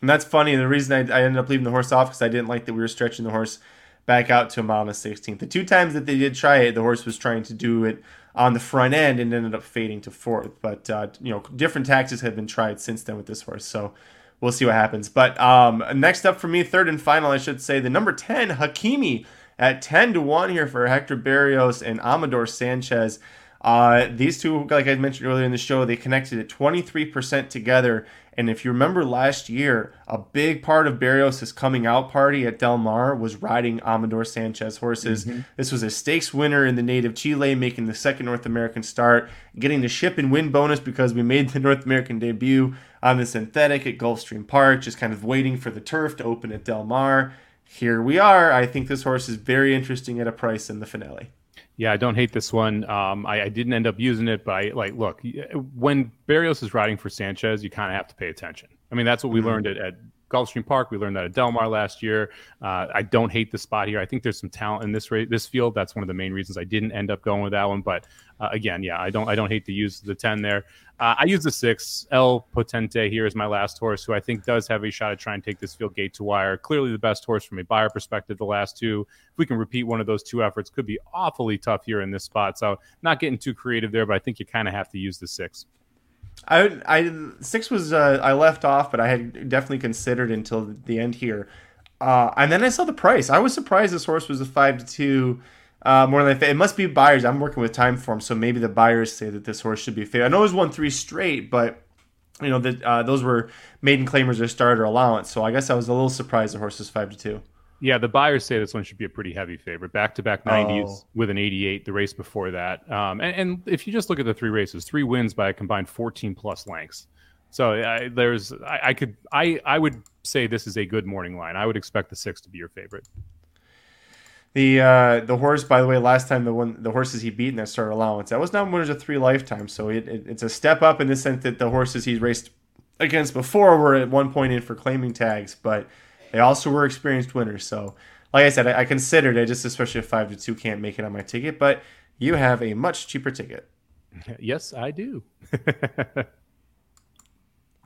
And 0.00 0.08
that's 0.08 0.24
funny. 0.24 0.54
The 0.54 0.68
reason 0.68 1.10
I, 1.10 1.18
I 1.18 1.22
ended 1.22 1.38
up 1.38 1.48
leaving 1.48 1.64
the 1.64 1.70
horse 1.70 1.90
off 1.90 2.08
because 2.08 2.22
I 2.22 2.28
didn't 2.28 2.46
like 2.46 2.66
that 2.66 2.74
we 2.74 2.78
were 2.78 2.88
stretching 2.88 3.24
the 3.24 3.32
horse 3.32 3.58
back 4.06 4.30
out 4.30 4.50
to 4.50 4.60
a 4.60 4.62
mile 4.62 4.82
and 4.82 4.90
a 4.90 4.92
16th. 4.92 5.38
The 5.38 5.46
two 5.46 5.64
times 5.64 5.94
that 5.94 6.06
they 6.06 6.16
did 6.16 6.34
try 6.34 6.58
it, 6.58 6.74
the 6.74 6.80
horse 6.80 7.04
was 7.04 7.18
trying 7.18 7.42
to 7.44 7.54
do 7.54 7.84
it 7.84 8.02
on 8.34 8.52
the 8.52 8.60
front 8.60 8.94
end 8.94 9.18
and 9.18 9.32
ended 9.34 9.54
up 9.54 9.62
fading 9.62 10.00
to 10.02 10.10
fourth. 10.10 10.50
But 10.62 10.88
uh, 10.88 11.08
you 11.20 11.32
know, 11.32 11.42
different 11.54 11.86
taxes 11.86 12.20
have 12.20 12.36
been 12.36 12.46
tried 12.46 12.80
since 12.80 13.02
then 13.02 13.16
with 13.16 13.26
this 13.26 13.42
horse. 13.42 13.64
So 13.64 13.92
we'll 14.40 14.52
see 14.52 14.64
what 14.64 14.74
happens. 14.74 15.08
But 15.08 15.38
um, 15.40 15.82
next 15.94 16.24
up 16.24 16.38
for 16.38 16.48
me, 16.48 16.62
third 16.62 16.88
and 16.88 17.00
final, 17.00 17.30
I 17.30 17.38
should 17.38 17.60
say, 17.60 17.80
the 17.80 17.90
number 17.90 18.12
10, 18.12 18.50
Hakimi, 18.50 19.26
at 19.58 19.80
10 19.82 20.12
to 20.14 20.20
1 20.20 20.50
here 20.50 20.66
for 20.66 20.86
Hector 20.86 21.16
Berrios 21.16 21.82
and 21.82 22.00
Amador 22.00 22.46
Sanchez. 22.46 23.18
Uh, 23.62 24.08
these 24.14 24.38
two, 24.38 24.64
like 24.64 24.86
I 24.86 24.94
mentioned 24.96 25.28
earlier 25.28 25.44
in 25.44 25.50
the 25.50 25.58
show, 25.58 25.84
they 25.84 25.96
connected 25.96 26.38
at 26.38 26.48
23% 26.48 27.48
together. 27.48 28.06
And 28.36 28.50
if 28.50 28.64
you 28.64 28.70
remember 28.70 29.04
last 29.04 29.48
year, 29.48 29.94
a 30.06 30.18
big 30.18 30.62
part 30.62 30.86
of 30.86 30.98
Berrios' 30.98 31.54
coming 31.54 31.86
out 31.86 32.10
party 32.10 32.46
at 32.46 32.58
Del 32.58 32.76
Mar 32.76 33.14
was 33.14 33.36
riding 33.36 33.80
Amador 33.80 34.24
Sanchez 34.24 34.76
horses. 34.76 35.24
Mm-hmm. 35.24 35.40
This 35.56 35.72
was 35.72 35.82
a 35.82 35.88
stakes 35.88 36.34
winner 36.34 36.66
in 36.66 36.76
the 36.76 36.82
native 36.82 37.14
Chile, 37.14 37.54
making 37.54 37.86
the 37.86 37.94
second 37.94 38.26
North 38.26 38.44
American 38.44 38.82
start, 38.82 39.30
getting 39.58 39.80
the 39.80 39.88
ship 39.88 40.18
and 40.18 40.30
win 40.30 40.50
bonus 40.50 40.80
because 40.80 41.14
we 41.14 41.22
made 41.22 41.50
the 41.50 41.60
North 41.66 41.86
American 41.86 42.18
debut 42.18 42.74
on 43.02 43.16
the 43.16 43.24
synthetic 43.24 43.86
at 43.86 43.96
Gulfstream 43.96 44.46
Park, 44.46 44.82
just 44.82 44.98
kind 44.98 45.12
of 45.12 45.24
waiting 45.24 45.56
for 45.56 45.70
the 45.70 45.80
turf 45.80 46.16
to 46.16 46.24
open 46.24 46.52
at 46.52 46.64
Del 46.64 46.84
Mar. 46.84 47.32
Here 47.64 48.02
we 48.02 48.18
are. 48.18 48.52
I 48.52 48.66
think 48.66 48.86
this 48.86 49.04
horse 49.04 49.28
is 49.28 49.36
very 49.36 49.74
interesting 49.74 50.20
at 50.20 50.28
a 50.28 50.32
price 50.32 50.68
in 50.68 50.80
the 50.80 50.86
finale. 50.86 51.30
Yeah, 51.76 51.92
I 51.92 51.96
don't 51.96 52.14
hate 52.14 52.32
this 52.32 52.52
one. 52.52 52.88
Um, 52.88 53.26
I, 53.26 53.42
I, 53.42 53.48
didn't 53.50 53.74
end 53.74 53.86
up 53.86 53.96
using 53.98 54.28
it, 54.28 54.44
but 54.44 54.52
I 54.52 54.70
like 54.74 54.94
look 54.94 55.20
when 55.74 56.10
Berrios 56.26 56.62
is 56.62 56.72
riding 56.72 56.96
for 56.96 57.10
Sanchez, 57.10 57.62
you 57.62 57.68
kind 57.68 57.92
of 57.92 57.96
have 57.96 58.08
to 58.08 58.14
pay 58.14 58.28
attention. 58.28 58.68
I 58.90 58.94
mean, 58.94 59.04
that's 59.04 59.22
what 59.22 59.32
we 59.32 59.40
mm-hmm. 59.40 59.48
learned 59.48 59.66
at, 59.66 59.76
at 59.76 59.94
Gulfstream 60.30 60.66
Park. 60.66 60.90
We 60.90 60.98
learned 60.98 61.16
that 61.16 61.24
at 61.24 61.34
Del 61.34 61.52
Mar 61.52 61.68
last 61.68 62.02
year. 62.02 62.30
Uh, 62.60 62.86
I 62.92 63.02
don't 63.02 63.30
hate 63.30 63.52
the 63.52 63.58
spot 63.58 63.88
here. 63.88 64.00
I 64.00 64.06
think 64.06 64.22
there's 64.22 64.40
some 64.40 64.50
talent 64.50 64.84
in 64.84 64.92
this 64.92 65.08
this 65.28 65.46
field. 65.46 65.74
That's 65.74 65.94
one 65.94 66.02
of 66.02 66.08
the 66.08 66.14
main 66.14 66.32
reasons 66.32 66.58
I 66.58 66.64
didn't 66.64 66.92
end 66.92 67.10
up 67.10 67.22
going 67.22 67.42
with 67.42 67.52
that 67.52 67.68
one. 67.68 67.82
But 67.82 68.06
uh, 68.40 68.48
again, 68.52 68.82
yeah, 68.82 69.00
I 69.00 69.10
don't 69.10 69.28
I 69.28 69.34
don't 69.34 69.50
hate 69.50 69.64
to 69.66 69.72
use 69.72 70.00
the 70.00 70.14
ten 70.14 70.42
there. 70.42 70.64
Uh, 70.98 71.14
I 71.18 71.24
use 71.26 71.42
the 71.42 71.50
six. 71.50 72.06
El 72.10 72.46
Potente 72.54 73.10
here 73.10 73.26
is 73.26 73.34
my 73.34 73.44
last 73.46 73.78
horse, 73.78 74.02
who 74.02 74.14
I 74.14 74.20
think 74.20 74.44
does 74.44 74.66
have 74.68 74.82
a 74.82 74.90
shot 74.90 75.12
at 75.12 75.18
trying 75.18 75.42
to 75.42 75.44
take 75.44 75.58
this 75.58 75.74
field 75.74 75.94
gate 75.94 76.14
to 76.14 76.24
wire. 76.24 76.56
Clearly 76.56 76.90
the 76.90 76.98
best 76.98 77.24
horse 77.26 77.44
from 77.44 77.58
a 77.58 77.64
Beyer 77.64 77.90
perspective. 77.90 78.38
The 78.38 78.46
last 78.46 78.78
two, 78.78 79.06
if 79.30 79.36
we 79.36 79.44
can 79.44 79.58
repeat 79.58 79.82
one 79.82 80.00
of 80.00 80.06
those 80.06 80.22
two 80.22 80.42
efforts, 80.42 80.70
could 80.70 80.86
be 80.86 80.98
awfully 81.12 81.58
tough 81.58 81.84
here 81.84 82.00
in 82.00 82.10
this 82.10 82.24
spot. 82.24 82.58
So 82.58 82.78
not 83.02 83.20
getting 83.20 83.38
too 83.38 83.52
creative 83.52 83.92
there, 83.92 84.06
but 84.06 84.16
I 84.16 84.18
think 84.18 84.38
you 84.38 84.46
kind 84.46 84.68
of 84.68 84.72
have 84.72 84.88
to 84.90 84.98
use 84.98 85.18
the 85.18 85.28
six. 85.28 85.66
I, 86.48 86.80
I 86.86 87.10
six 87.40 87.70
was 87.70 87.92
uh, 87.92 88.20
I 88.22 88.32
left 88.32 88.64
off, 88.64 88.90
but 88.90 89.00
I 89.00 89.08
had 89.08 89.48
definitely 89.48 89.78
considered 89.78 90.30
until 90.30 90.74
the 90.84 90.98
end 90.98 91.14
here, 91.14 91.48
uh, 92.00 92.30
and 92.36 92.52
then 92.52 92.62
I 92.62 92.68
saw 92.68 92.84
the 92.84 92.92
price. 92.92 93.30
I 93.30 93.38
was 93.38 93.54
surprised 93.54 93.92
this 93.92 94.04
horse 94.04 94.28
was 94.28 94.40
a 94.40 94.44
five 94.44 94.78
to 94.78 94.86
two. 94.86 95.42
Uh, 95.82 96.06
more 96.06 96.24
than 96.24 96.42
it 96.42 96.56
must 96.56 96.76
be 96.76 96.86
Beyers. 96.86 97.24
I'm 97.24 97.38
working 97.38 97.60
with 97.60 97.72
time 97.72 97.96
Timeform, 97.96 98.22
so 98.22 98.34
maybe 98.34 98.58
the 98.58 98.68
Beyers 98.68 99.12
say 99.12 99.30
that 99.30 99.44
this 99.44 99.60
horse 99.60 99.80
should 99.80 99.94
be 99.94 100.04
fair. 100.04 100.24
I 100.24 100.28
know 100.28 100.38
it 100.38 100.42
was 100.42 100.54
won 100.54 100.72
three 100.72 100.90
straight, 100.90 101.50
but 101.50 101.82
you 102.42 102.48
know 102.48 102.58
that 102.58 102.82
uh, 102.82 103.02
those 103.02 103.22
were 103.22 103.50
maiden 103.82 104.06
claimers 104.06 104.40
or 104.40 104.48
starter 104.48 104.84
allowance. 104.84 105.30
So 105.30 105.44
I 105.44 105.50
guess 105.52 105.70
I 105.70 105.74
was 105.74 105.88
a 105.88 105.92
little 105.92 106.08
surprised 106.08 106.54
the 106.54 106.58
horse 106.58 106.80
is 106.80 106.90
five 106.90 107.10
to 107.10 107.16
two. 107.16 107.42
Yeah, 107.80 107.98
the 107.98 108.08
Beyers 108.08 108.44
say 108.44 108.58
this 108.58 108.72
one 108.72 108.84
should 108.84 108.96
be 108.96 109.04
a 109.04 109.08
pretty 109.08 109.34
heavy 109.34 109.56
favorite. 109.56 109.92
Back 109.92 110.14
to 110.14 110.22
back 110.22 110.44
90s 110.44 110.88
oh. 110.88 111.06
with 111.14 111.28
an 111.28 111.36
88, 111.36 111.84
the 111.84 111.92
race 111.92 112.14
before 112.14 112.50
that. 112.50 112.90
Um, 112.90 113.20
and, 113.20 113.36
and, 113.36 113.62
if 113.66 113.86
you 113.86 113.92
just 113.92 114.08
look 114.08 114.18
at 114.18 114.24
the 114.24 114.32
three 114.32 114.48
races, 114.48 114.84
three 114.86 115.02
wins 115.02 115.34
by 115.34 115.50
a 115.50 115.52
combined 115.52 115.86
14 115.86 116.34
plus 116.34 116.66
lengths. 116.66 117.06
So 117.50 117.74
I, 117.74 118.08
there's, 118.08 118.52
I, 118.52 118.80
I, 118.82 118.94
could, 118.94 119.14
I, 119.30 119.60
I 119.66 119.78
would 119.78 120.02
say 120.24 120.46
this 120.46 120.66
is 120.66 120.78
a 120.78 120.86
good 120.86 121.04
morning 121.04 121.36
line. 121.36 121.54
I 121.54 121.66
would 121.66 121.76
expect 121.76 122.08
the 122.08 122.16
six 122.16 122.40
to 122.42 122.48
be 122.48 122.56
your 122.56 122.70
favorite. 122.70 123.08
The 124.56 124.80
uh, 124.80 125.20
the 125.20 125.36
horse, 125.36 125.64
by 125.64 125.82
the 125.82 125.86
way, 125.86 125.98
last 125.98 126.28
time 126.28 126.46
the 126.46 126.54
one 126.54 126.82
the 126.82 126.90
horses 126.90 127.20
he 127.20 127.28
beat 127.28 127.50
in 127.50 127.56
that 127.56 127.68
starter 127.68 127.90
allowance, 127.90 128.30
that 128.30 128.40
was 128.40 128.54
not 128.54 128.72
winners 128.72 128.88
of 128.88 128.98
three 128.98 129.18
lifetimes. 129.18 129.70
So 129.70 129.90
it, 129.90 130.08
it, 130.08 130.24
it's 130.26 130.42
a 130.42 130.48
step 130.48 130.80
up 130.80 130.98
in 130.98 131.08
the 131.08 131.16
sense 131.16 131.42
that 131.42 131.58
the 131.58 131.68
horses 131.68 132.06
he's 132.06 132.22
raced 132.22 132.48
against 132.98 133.34
before 133.34 133.76
were 133.76 133.94
at 133.94 134.08
one 134.08 134.32
point 134.32 134.54
in 134.54 134.62
for 134.62 134.74
claiming 134.74 135.12
tags, 135.12 135.54
but 135.62 135.86
they 136.32 136.38
also 136.38 136.70
were 136.70 136.86
experienced 136.86 137.34
winners. 137.34 137.66
So, 137.66 137.96
like 138.32 138.46
I 138.46 138.48
said, 138.48 138.66
I, 138.66 138.80
I 138.80 138.84
considered 138.86 139.36
it 139.36 139.44
just 139.44 139.66
especially 139.66 139.98
if 139.98 140.06
five 140.06 140.30
to 140.30 140.36
two 140.36 140.54
can't 140.54 140.80
make 140.80 140.98
it 140.98 141.04
on 141.04 141.12
my 141.12 141.20
ticket, 141.20 141.58
but 141.58 141.82
you 142.16 142.32
have 142.36 142.62
a 142.62 142.72
much 142.72 143.08
cheaper 143.08 143.30
ticket. 143.30 143.68
Yes, 144.38 144.72
I 144.72 144.90
do. 144.90 145.22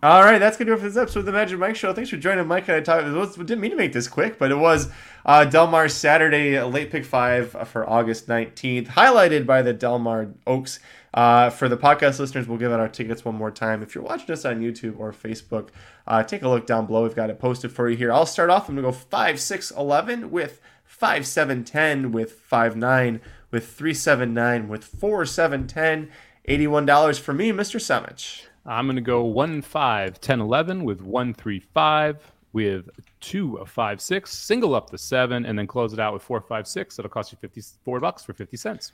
All 0.02 0.22
right, 0.24 0.38
that's 0.38 0.56
gonna 0.56 0.70
do 0.70 0.74
it 0.74 0.78
for 0.78 0.88
this 0.88 0.96
episode 0.96 1.20
of 1.20 1.26
the 1.26 1.32
Magic 1.32 1.58
Mike 1.58 1.76
Show. 1.76 1.92
Thanks 1.92 2.08
for 2.08 2.16
joining 2.16 2.46
Mike 2.46 2.66
and 2.68 2.78
I 2.78 2.80
talk. 2.80 3.04
It 3.04 3.12
was, 3.12 3.36
didn't 3.36 3.60
mean 3.60 3.72
to 3.72 3.76
make 3.76 3.92
this 3.92 4.08
quick, 4.08 4.38
but 4.38 4.50
it 4.50 4.56
was 4.56 4.88
uh, 5.26 5.44
Del 5.44 5.66
Mar's 5.66 5.92
Saturday 5.92 6.58
late 6.62 6.90
pick 6.90 7.04
five 7.04 7.50
for 7.68 7.86
August 7.88 8.26
nineteenth, 8.26 8.88
highlighted 8.88 9.44
by 9.44 9.60
the 9.60 9.74
Del 9.74 9.98
Mar 9.98 10.28
Oaks. 10.46 10.80
Uh, 11.12 11.50
for 11.50 11.68
the 11.68 11.76
podcast 11.76 12.18
listeners, 12.18 12.48
we'll 12.48 12.56
give 12.56 12.72
out 12.72 12.80
our 12.80 12.88
tickets 12.88 13.26
one 13.26 13.34
more 13.34 13.50
time. 13.50 13.82
If 13.82 13.94
you're 13.94 14.02
watching 14.02 14.30
us 14.30 14.46
on 14.46 14.60
YouTube 14.60 14.98
or 14.98 15.12
Facebook, 15.12 15.68
uh, 16.06 16.22
take 16.22 16.40
a 16.40 16.48
look 16.48 16.66
down 16.66 16.86
below. 16.86 17.02
We've 17.02 17.14
got 17.14 17.28
it 17.28 17.38
posted 17.38 17.70
for 17.70 17.90
you 17.90 17.96
here. 17.98 18.10
I'll 18.10 18.24
start 18.24 18.48
off. 18.48 18.70
I'm 18.70 18.76
gonna 18.76 18.88
go 18.88 18.92
five, 18.92 19.38
six, 19.38 19.70
eleven 19.70 20.30
with 20.30 20.62
five, 20.82 21.26
seven, 21.26 21.62
ten 21.62 22.10
with 22.10 22.32
five, 22.32 22.74
nine 22.74 23.20
with 23.50 23.70
three, 23.70 23.92
seven, 23.92 24.32
nine 24.32 24.66
with 24.66 24.82
four, 24.82 25.26
seven, 25.26 25.66
ten. 25.66 26.08
Eighty-one 26.46 26.86
dollars 26.86 27.18
for 27.18 27.34
me, 27.34 27.52
Mr. 27.52 27.78
Somich. 27.78 28.44
I'm 28.70 28.86
going 28.86 28.94
to 28.94 29.02
go 29.02 29.24
1 29.24 29.62
5 29.62 30.20
10 30.20 30.40
11 30.40 30.84
with 30.84 31.02
1 31.02 31.34
3 31.34 31.58
5 31.58 32.32
with 32.52 32.88
2 33.18 33.64
5 33.66 34.00
6, 34.00 34.32
single 34.32 34.76
up 34.76 34.90
the 34.90 34.96
7, 34.96 35.44
and 35.44 35.58
then 35.58 35.66
close 35.66 35.92
it 35.92 35.98
out 35.98 36.12
with 36.12 36.22
4 36.22 36.40
5 36.40 36.68
6. 36.68 36.96
That'll 36.96 37.10
cost 37.10 37.32
you 37.32 37.38
54 37.40 37.98
bucks 37.98 38.22
for 38.22 38.32
50 38.32 38.56
cents. 38.56 38.92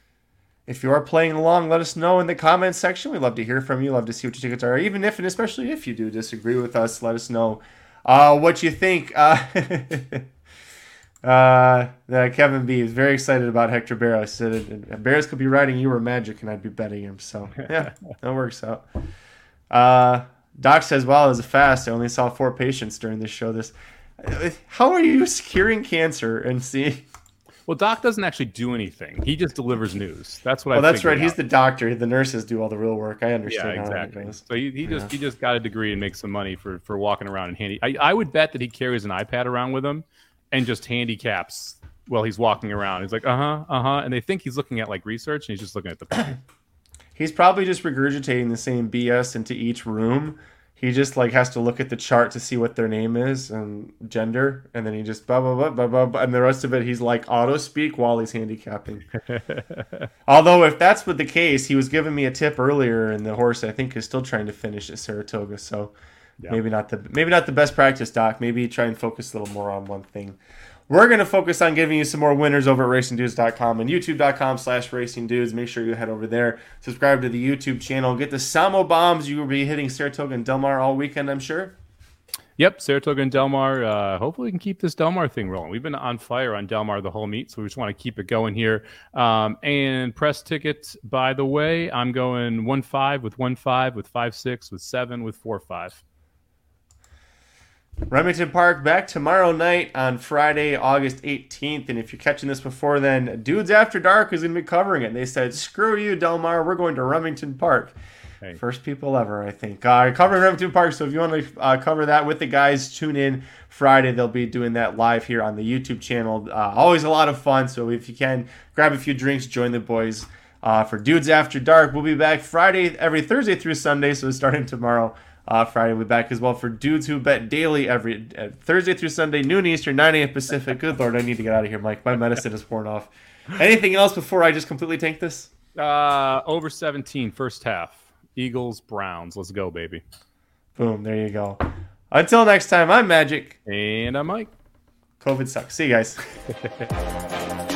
If 0.66 0.82
you 0.82 0.90
are 0.90 1.02
playing 1.02 1.32
along, 1.32 1.68
let 1.68 1.82
us 1.82 1.94
know 1.94 2.20
in 2.20 2.26
the 2.26 2.34
comments 2.34 2.78
section. 2.78 3.12
We'd 3.12 3.20
love 3.20 3.34
to 3.34 3.44
hear 3.44 3.60
from 3.60 3.82
you. 3.82 3.92
Love 3.92 4.06
to 4.06 4.14
see 4.14 4.26
what 4.26 4.34
your 4.36 4.40
tickets 4.40 4.64
are. 4.64 4.78
Even 4.78 5.04
if 5.04 5.18
and 5.18 5.26
especially 5.26 5.70
if 5.70 5.86
you 5.86 5.94
do 5.94 6.10
disagree 6.10 6.56
with 6.56 6.74
us, 6.74 7.02
let 7.02 7.14
us 7.14 7.28
know 7.28 7.60
uh, 8.06 8.36
what 8.36 8.62
you 8.62 8.70
think. 8.70 9.12
Uh, 9.14 9.44
uh, 11.22 11.88
Kevin 12.08 12.64
B 12.64 12.80
is 12.80 12.92
very 12.92 13.12
excited 13.12 13.46
about 13.46 13.68
Hector 13.68 13.94
Berrios. 13.94 14.30
Said 14.30 15.02
Barrows 15.02 15.26
could 15.26 15.38
be 15.38 15.46
writing 15.46 15.76
you 15.78 15.90
were 15.90 16.00
magic, 16.00 16.40
and 16.40 16.50
I'd 16.50 16.62
be 16.62 16.70
betting 16.70 17.02
him. 17.02 17.18
So 17.18 17.50
yeah, 17.58 17.92
that 18.22 18.34
works 18.34 18.64
out. 18.64 18.88
Uh, 19.70 20.24
Doc 20.58 20.82
says, 20.82 21.04
"Well, 21.04 21.26
it 21.26 21.28
was 21.28 21.38
a 21.38 21.44
fast. 21.44 21.88
I 21.88 21.92
only 21.92 22.08
saw 22.08 22.30
four 22.30 22.52
patients 22.52 22.98
during 22.98 23.18
this 23.18 23.30
show. 23.30 23.52
This, 23.52 23.72
how 24.66 24.92
are 24.92 25.02
you 25.02 25.26
curing 25.26 25.84
cancer 25.84 26.38
and 26.38 26.62
see?" 26.62 27.04
Well, 27.66 27.74
Doc 27.74 28.00
doesn't 28.00 28.22
actually 28.22 28.46
do 28.46 28.76
anything. 28.76 29.20
He 29.24 29.34
just 29.34 29.56
delivers 29.56 29.92
news. 29.94 30.40
That's 30.44 30.64
what. 30.64 30.74
I 30.74 30.76
think. 30.76 30.82
Well, 30.82 30.88
I 30.88 30.92
that's 30.92 31.04
right. 31.04 31.18
out. 31.18 31.22
He's 31.22 31.34
the 31.34 31.42
doctor. 31.42 31.94
The 31.96 32.06
nurses 32.06 32.44
do 32.44 32.62
all 32.62 32.68
the 32.68 32.78
real 32.78 32.94
work. 32.94 33.18
I 33.22 33.32
understand. 33.32 33.74
Yeah, 33.74 34.04
exactly. 34.04 34.32
So 34.32 34.54
he, 34.54 34.70
he 34.70 34.86
just 34.86 35.10
he 35.10 35.18
just 35.18 35.40
got 35.40 35.56
a 35.56 35.60
degree 35.60 35.90
and 35.90 36.00
makes 36.00 36.20
some 36.20 36.30
money 36.30 36.54
for 36.54 36.78
for 36.84 36.96
walking 36.96 37.26
around 37.26 37.48
and 37.48 37.56
handy. 37.56 37.80
I, 37.82 37.96
I 38.00 38.14
would 38.14 38.32
bet 38.32 38.52
that 38.52 38.60
he 38.60 38.68
carries 38.68 39.04
an 39.04 39.10
iPad 39.10 39.46
around 39.46 39.72
with 39.72 39.84
him 39.84 40.04
and 40.52 40.64
just 40.64 40.86
handicaps 40.86 41.80
while 42.06 42.22
he's 42.22 42.38
walking 42.38 42.70
around. 42.70 43.02
He's 43.02 43.12
like, 43.12 43.26
uh 43.26 43.36
huh, 43.36 43.64
uh 43.68 43.82
huh, 43.82 44.02
and 44.04 44.12
they 44.12 44.20
think 44.20 44.42
he's 44.42 44.56
looking 44.56 44.78
at 44.78 44.88
like 44.88 45.04
research, 45.04 45.48
and 45.48 45.54
he's 45.54 45.60
just 45.60 45.74
looking 45.74 45.90
at 45.90 45.98
the. 45.98 46.38
He's 47.16 47.32
probably 47.32 47.64
just 47.64 47.82
regurgitating 47.82 48.50
the 48.50 48.58
same 48.58 48.90
BS 48.90 49.34
into 49.34 49.54
each 49.54 49.86
room. 49.86 50.38
He 50.74 50.92
just 50.92 51.16
like 51.16 51.32
has 51.32 51.48
to 51.50 51.60
look 51.60 51.80
at 51.80 51.88
the 51.88 51.96
chart 51.96 52.30
to 52.32 52.40
see 52.40 52.58
what 52.58 52.76
their 52.76 52.88
name 52.88 53.16
is 53.16 53.50
and 53.50 53.90
gender, 54.06 54.68
and 54.74 54.86
then 54.86 54.92
he 54.92 55.02
just 55.02 55.26
blah 55.26 55.40
blah 55.40 55.54
blah 55.54 55.70
blah 55.70 55.86
blah, 55.86 56.04
blah 56.04 56.20
and 56.20 56.34
the 56.34 56.42
rest 56.42 56.62
of 56.62 56.74
it 56.74 56.82
he's 56.82 57.00
like 57.00 57.24
auto 57.26 57.56
speak 57.56 57.96
while 57.96 58.18
he's 58.18 58.32
handicapping. 58.32 59.04
Although 60.28 60.64
if 60.64 60.78
that's 60.78 61.06
what 61.06 61.16
the 61.16 61.24
case, 61.24 61.68
he 61.68 61.74
was 61.74 61.88
giving 61.88 62.14
me 62.14 62.26
a 62.26 62.30
tip 62.30 62.58
earlier, 62.58 63.10
and 63.10 63.24
the 63.24 63.36
horse 63.36 63.64
I 63.64 63.72
think 63.72 63.96
is 63.96 64.04
still 64.04 64.20
trying 64.20 64.44
to 64.44 64.52
finish 64.52 64.90
at 64.90 64.98
Saratoga, 64.98 65.56
so 65.56 65.92
yeah. 66.38 66.50
maybe 66.50 66.68
not 66.68 66.90
the 66.90 67.02
maybe 67.12 67.30
not 67.30 67.46
the 67.46 67.52
best 67.52 67.74
practice, 67.74 68.10
Doc. 68.10 68.42
Maybe 68.42 68.68
try 68.68 68.84
and 68.84 68.98
focus 68.98 69.32
a 69.32 69.38
little 69.38 69.54
more 69.54 69.70
on 69.70 69.86
one 69.86 70.02
thing. 70.02 70.36
We're 70.88 71.08
going 71.08 71.18
to 71.18 71.26
focus 71.26 71.60
on 71.60 71.74
giving 71.74 71.98
you 71.98 72.04
some 72.04 72.20
more 72.20 72.32
winners 72.32 72.68
over 72.68 72.84
at 72.84 73.02
racingdudes.com 73.02 73.80
and 73.80 73.90
youtube.com 73.90 74.56
slash 74.56 74.90
racingdudes. 74.90 75.52
Make 75.52 75.66
sure 75.66 75.84
you 75.84 75.94
head 75.94 76.08
over 76.08 76.28
there, 76.28 76.60
subscribe 76.80 77.22
to 77.22 77.28
the 77.28 77.44
YouTube 77.44 77.80
channel, 77.80 78.14
get 78.14 78.30
the 78.30 78.36
Somobombs. 78.36 79.26
You 79.26 79.38
will 79.38 79.46
be 79.46 79.64
hitting 79.64 79.88
Saratoga 79.88 80.34
and 80.34 80.44
Del 80.44 80.58
Mar 80.58 80.78
all 80.78 80.94
weekend, 80.94 81.28
I'm 81.28 81.40
sure. 81.40 81.74
Yep, 82.58 82.80
Saratoga 82.80 83.20
and 83.20 83.32
Del 83.32 83.48
Mar. 83.48 83.84
Uh, 83.84 84.18
hopefully, 84.18 84.46
we 84.46 84.52
can 84.52 84.60
keep 84.60 84.80
this 84.80 84.94
Del 84.94 85.10
Mar 85.10 85.26
thing 85.26 85.50
rolling. 85.50 85.70
We've 85.70 85.82
been 85.82 85.96
on 85.96 86.18
fire 86.18 86.54
on 86.54 86.68
Del 86.68 86.84
Mar 86.84 87.00
the 87.00 87.10
whole 87.10 87.26
meet, 87.26 87.50
so 87.50 87.60
we 87.60 87.66
just 87.66 87.76
want 87.76 87.94
to 87.94 88.02
keep 88.02 88.20
it 88.20 88.28
going 88.28 88.54
here. 88.54 88.84
Um, 89.12 89.58
and 89.64 90.14
press 90.14 90.40
tickets, 90.40 90.96
by 91.02 91.34
the 91.34 91.44
way, 91.44 91.90
I'm 91.90 92.12
going 92.12 92.64
one 92.64 92.80
five 92.80 93.24
with 93.24 93.36
one 93.38 93.56
five 93.56 93.96
with 93.96 94.06
five 94.06 94.36
six 94.36 94.70
with 94.70 94.82
seven 94.82 95.24
with 95.24 95.34
four 95.36 95.58
five. 95.58 96.00
Remington 97.98 98.50
Park 98.50 98.84
back 98.84 99.06
tomorrow 99.06 99.52
night 99.52 99.90
on 99.94 100.18
Friday, 100.18 100.76
August 100.76 101.22
18th. 101.22 101.88
And 101.88 101.98
if 101.98 102.12
you're 102.12 102.20
catching 102.20 102.48
this 102.48 102.60
before 102.60 103.00
then, 103.00 103.42
Dudes 103.42 103.70
After 103.70 103.98
Dark 103.98 104.34
is 104.34 104.42
going 104.42 104.54
to 104.54 104.60
be 104.60 104.66
covering 104.66 105.02
it. 105.02 105.06
And 105.06 105.16
they 105.16 105.24
said, 105.24 105.54
screw 105.54 105.96
you, 105.96 106.14
Del 106.14 106.38
Mar. 106.38 106.62
We're 106.62 106.74
going 106.74 106.94
to 106.96 107.02
Remington 107.02 107.54
Park. 107.54 107.94
Hey. 108.40 108.54
First 108.54 108.84
people 108.84 109.16
ever, 109.16 109.42
I 109.42 109.50
think. 109.50 109.84
Uh, 109.84 110.12
covering 110.12 110.42
Remington 110.42 110.72
Park. 110.72 110.92
So 110.92 111.06
if 111.06 111.12
you 111.14 111.20
want 111.20 111.32
to 111.32 111.58
uh, 111.60 111.80
cover 111.80 112.04
that 112.04 112.26
with 112.26 112.38
the 112.38 112.46
guys, 112.46 112.94
tune 112.94 113.16
in 113.16 113.42
Friday. 113.70 114.12
They'll 114.12 114.28
be 114.28 114.44
doing 114.44 114.74
that 114.74 114.98
live 114.98 115.26
here 115.26 115.42
on 115.42 115.56
the 115.56 115.62
YouTube 115.62 116.02
channel. 116.02 116.48
Uh, 116.50 116.74
always 116.76 117.02
a 117.02 117.08
lot 117.08 117.30
of 117.30 117.38
fun. 117.40 117.66
So 117.66 117.88
if 117.88 118.10
you 118.10 118.14
can, 118.14 118.46
grab 118.74 118.92
a 118.92 118.98
few 118.98 119.14
drinks, 119.14 119.46
join 119.46 119.72
the 119.72 119.80
boys. 119.80 120.26
Uh, 120.62 120.84
for 120.84 120.98
Dudes 120.98 121.30
After 121.30 121.58
Dark, 121.58 121.94
we'll 121.94 122.02
be 122.02 122.14
back 122.14 122.40
Friday, 122.40 122.96
every 122.98 123.22
Thursday 123.22 123.54
through 123.54 123.74
Sunday. 123.74 124.12
So 124.12 124.30
starting 124.32 124.66
tomorrow 124.66 125.14
uh, 125.48 125.64
Friday 125.64 125.92
we'll 125.92 126.04
be 126.04 126.08
back 126.08 126.32
as 126.32 126.40
well 126.40 126.54
for 126.54 126.68
dudes 126.68 127.06
who 127.06 127.18
bet 127.20 127.48
daily 127.48 127.88
every 127.88 128.26
uh, 128.36 128.48
Thursday 128.62 128.94
through 128.94 129.10
Sunday, 129.10 129.42
noon 129.42 129.66
Eastern, 129.66 129.96
9 129.96 130.14
a.m. 130.14 130.32
Pacific. 130.32 130.78
Good 130.78 130.98
lord, 130.98 131.16
I 131.16 131.20
need 131.20 131.36
to 131.36 131.42
get 131.42 131.52
out 131.52 131.64
of 131.64 131.70
here, 131.70 131.78
Mike. 131.78 132.04
My 132.04 132.16
medicine 132.16 132.52
is 132.52 132.68
worn 132.68 132.86
off. 132.86 133.08
Anything 133.60 133.94
else 133.94 134.12
before 134.12 134.42
I 134.42 134.50
just 134.50 134.66
completely 134.66 134.98
tank 134.98 135.20
this? 135.20 135.50
Uh, 135.78 136.40
over 136.46 136.68
17, 136.70 137.30
first 137.30 137.64
half. 137.64 138.02
Eagles, 138.34 138.80
Browns. 138.80 139.36
Let's 139.36 139.50
go, 139.50 139.70
baby. 139.70 140.02
Boom. 140.76 141.02
There 141.02 141.16
you 141.16 141.30
go. 141.30 141.58
Until 142.10 142.44
next 142.44 142.68
time, 142.68 142.90
I'm 142.90 143.06
Magic. 143.06 143.60
And 143.66 144.16
I'm 144.16 144.26
Mike. 144.26 144.48
COVID 145.20 145.48
sucks. 145.48 145.74
See 145.74 145.86
you 145.86 145.90
guys. 145.90 146.18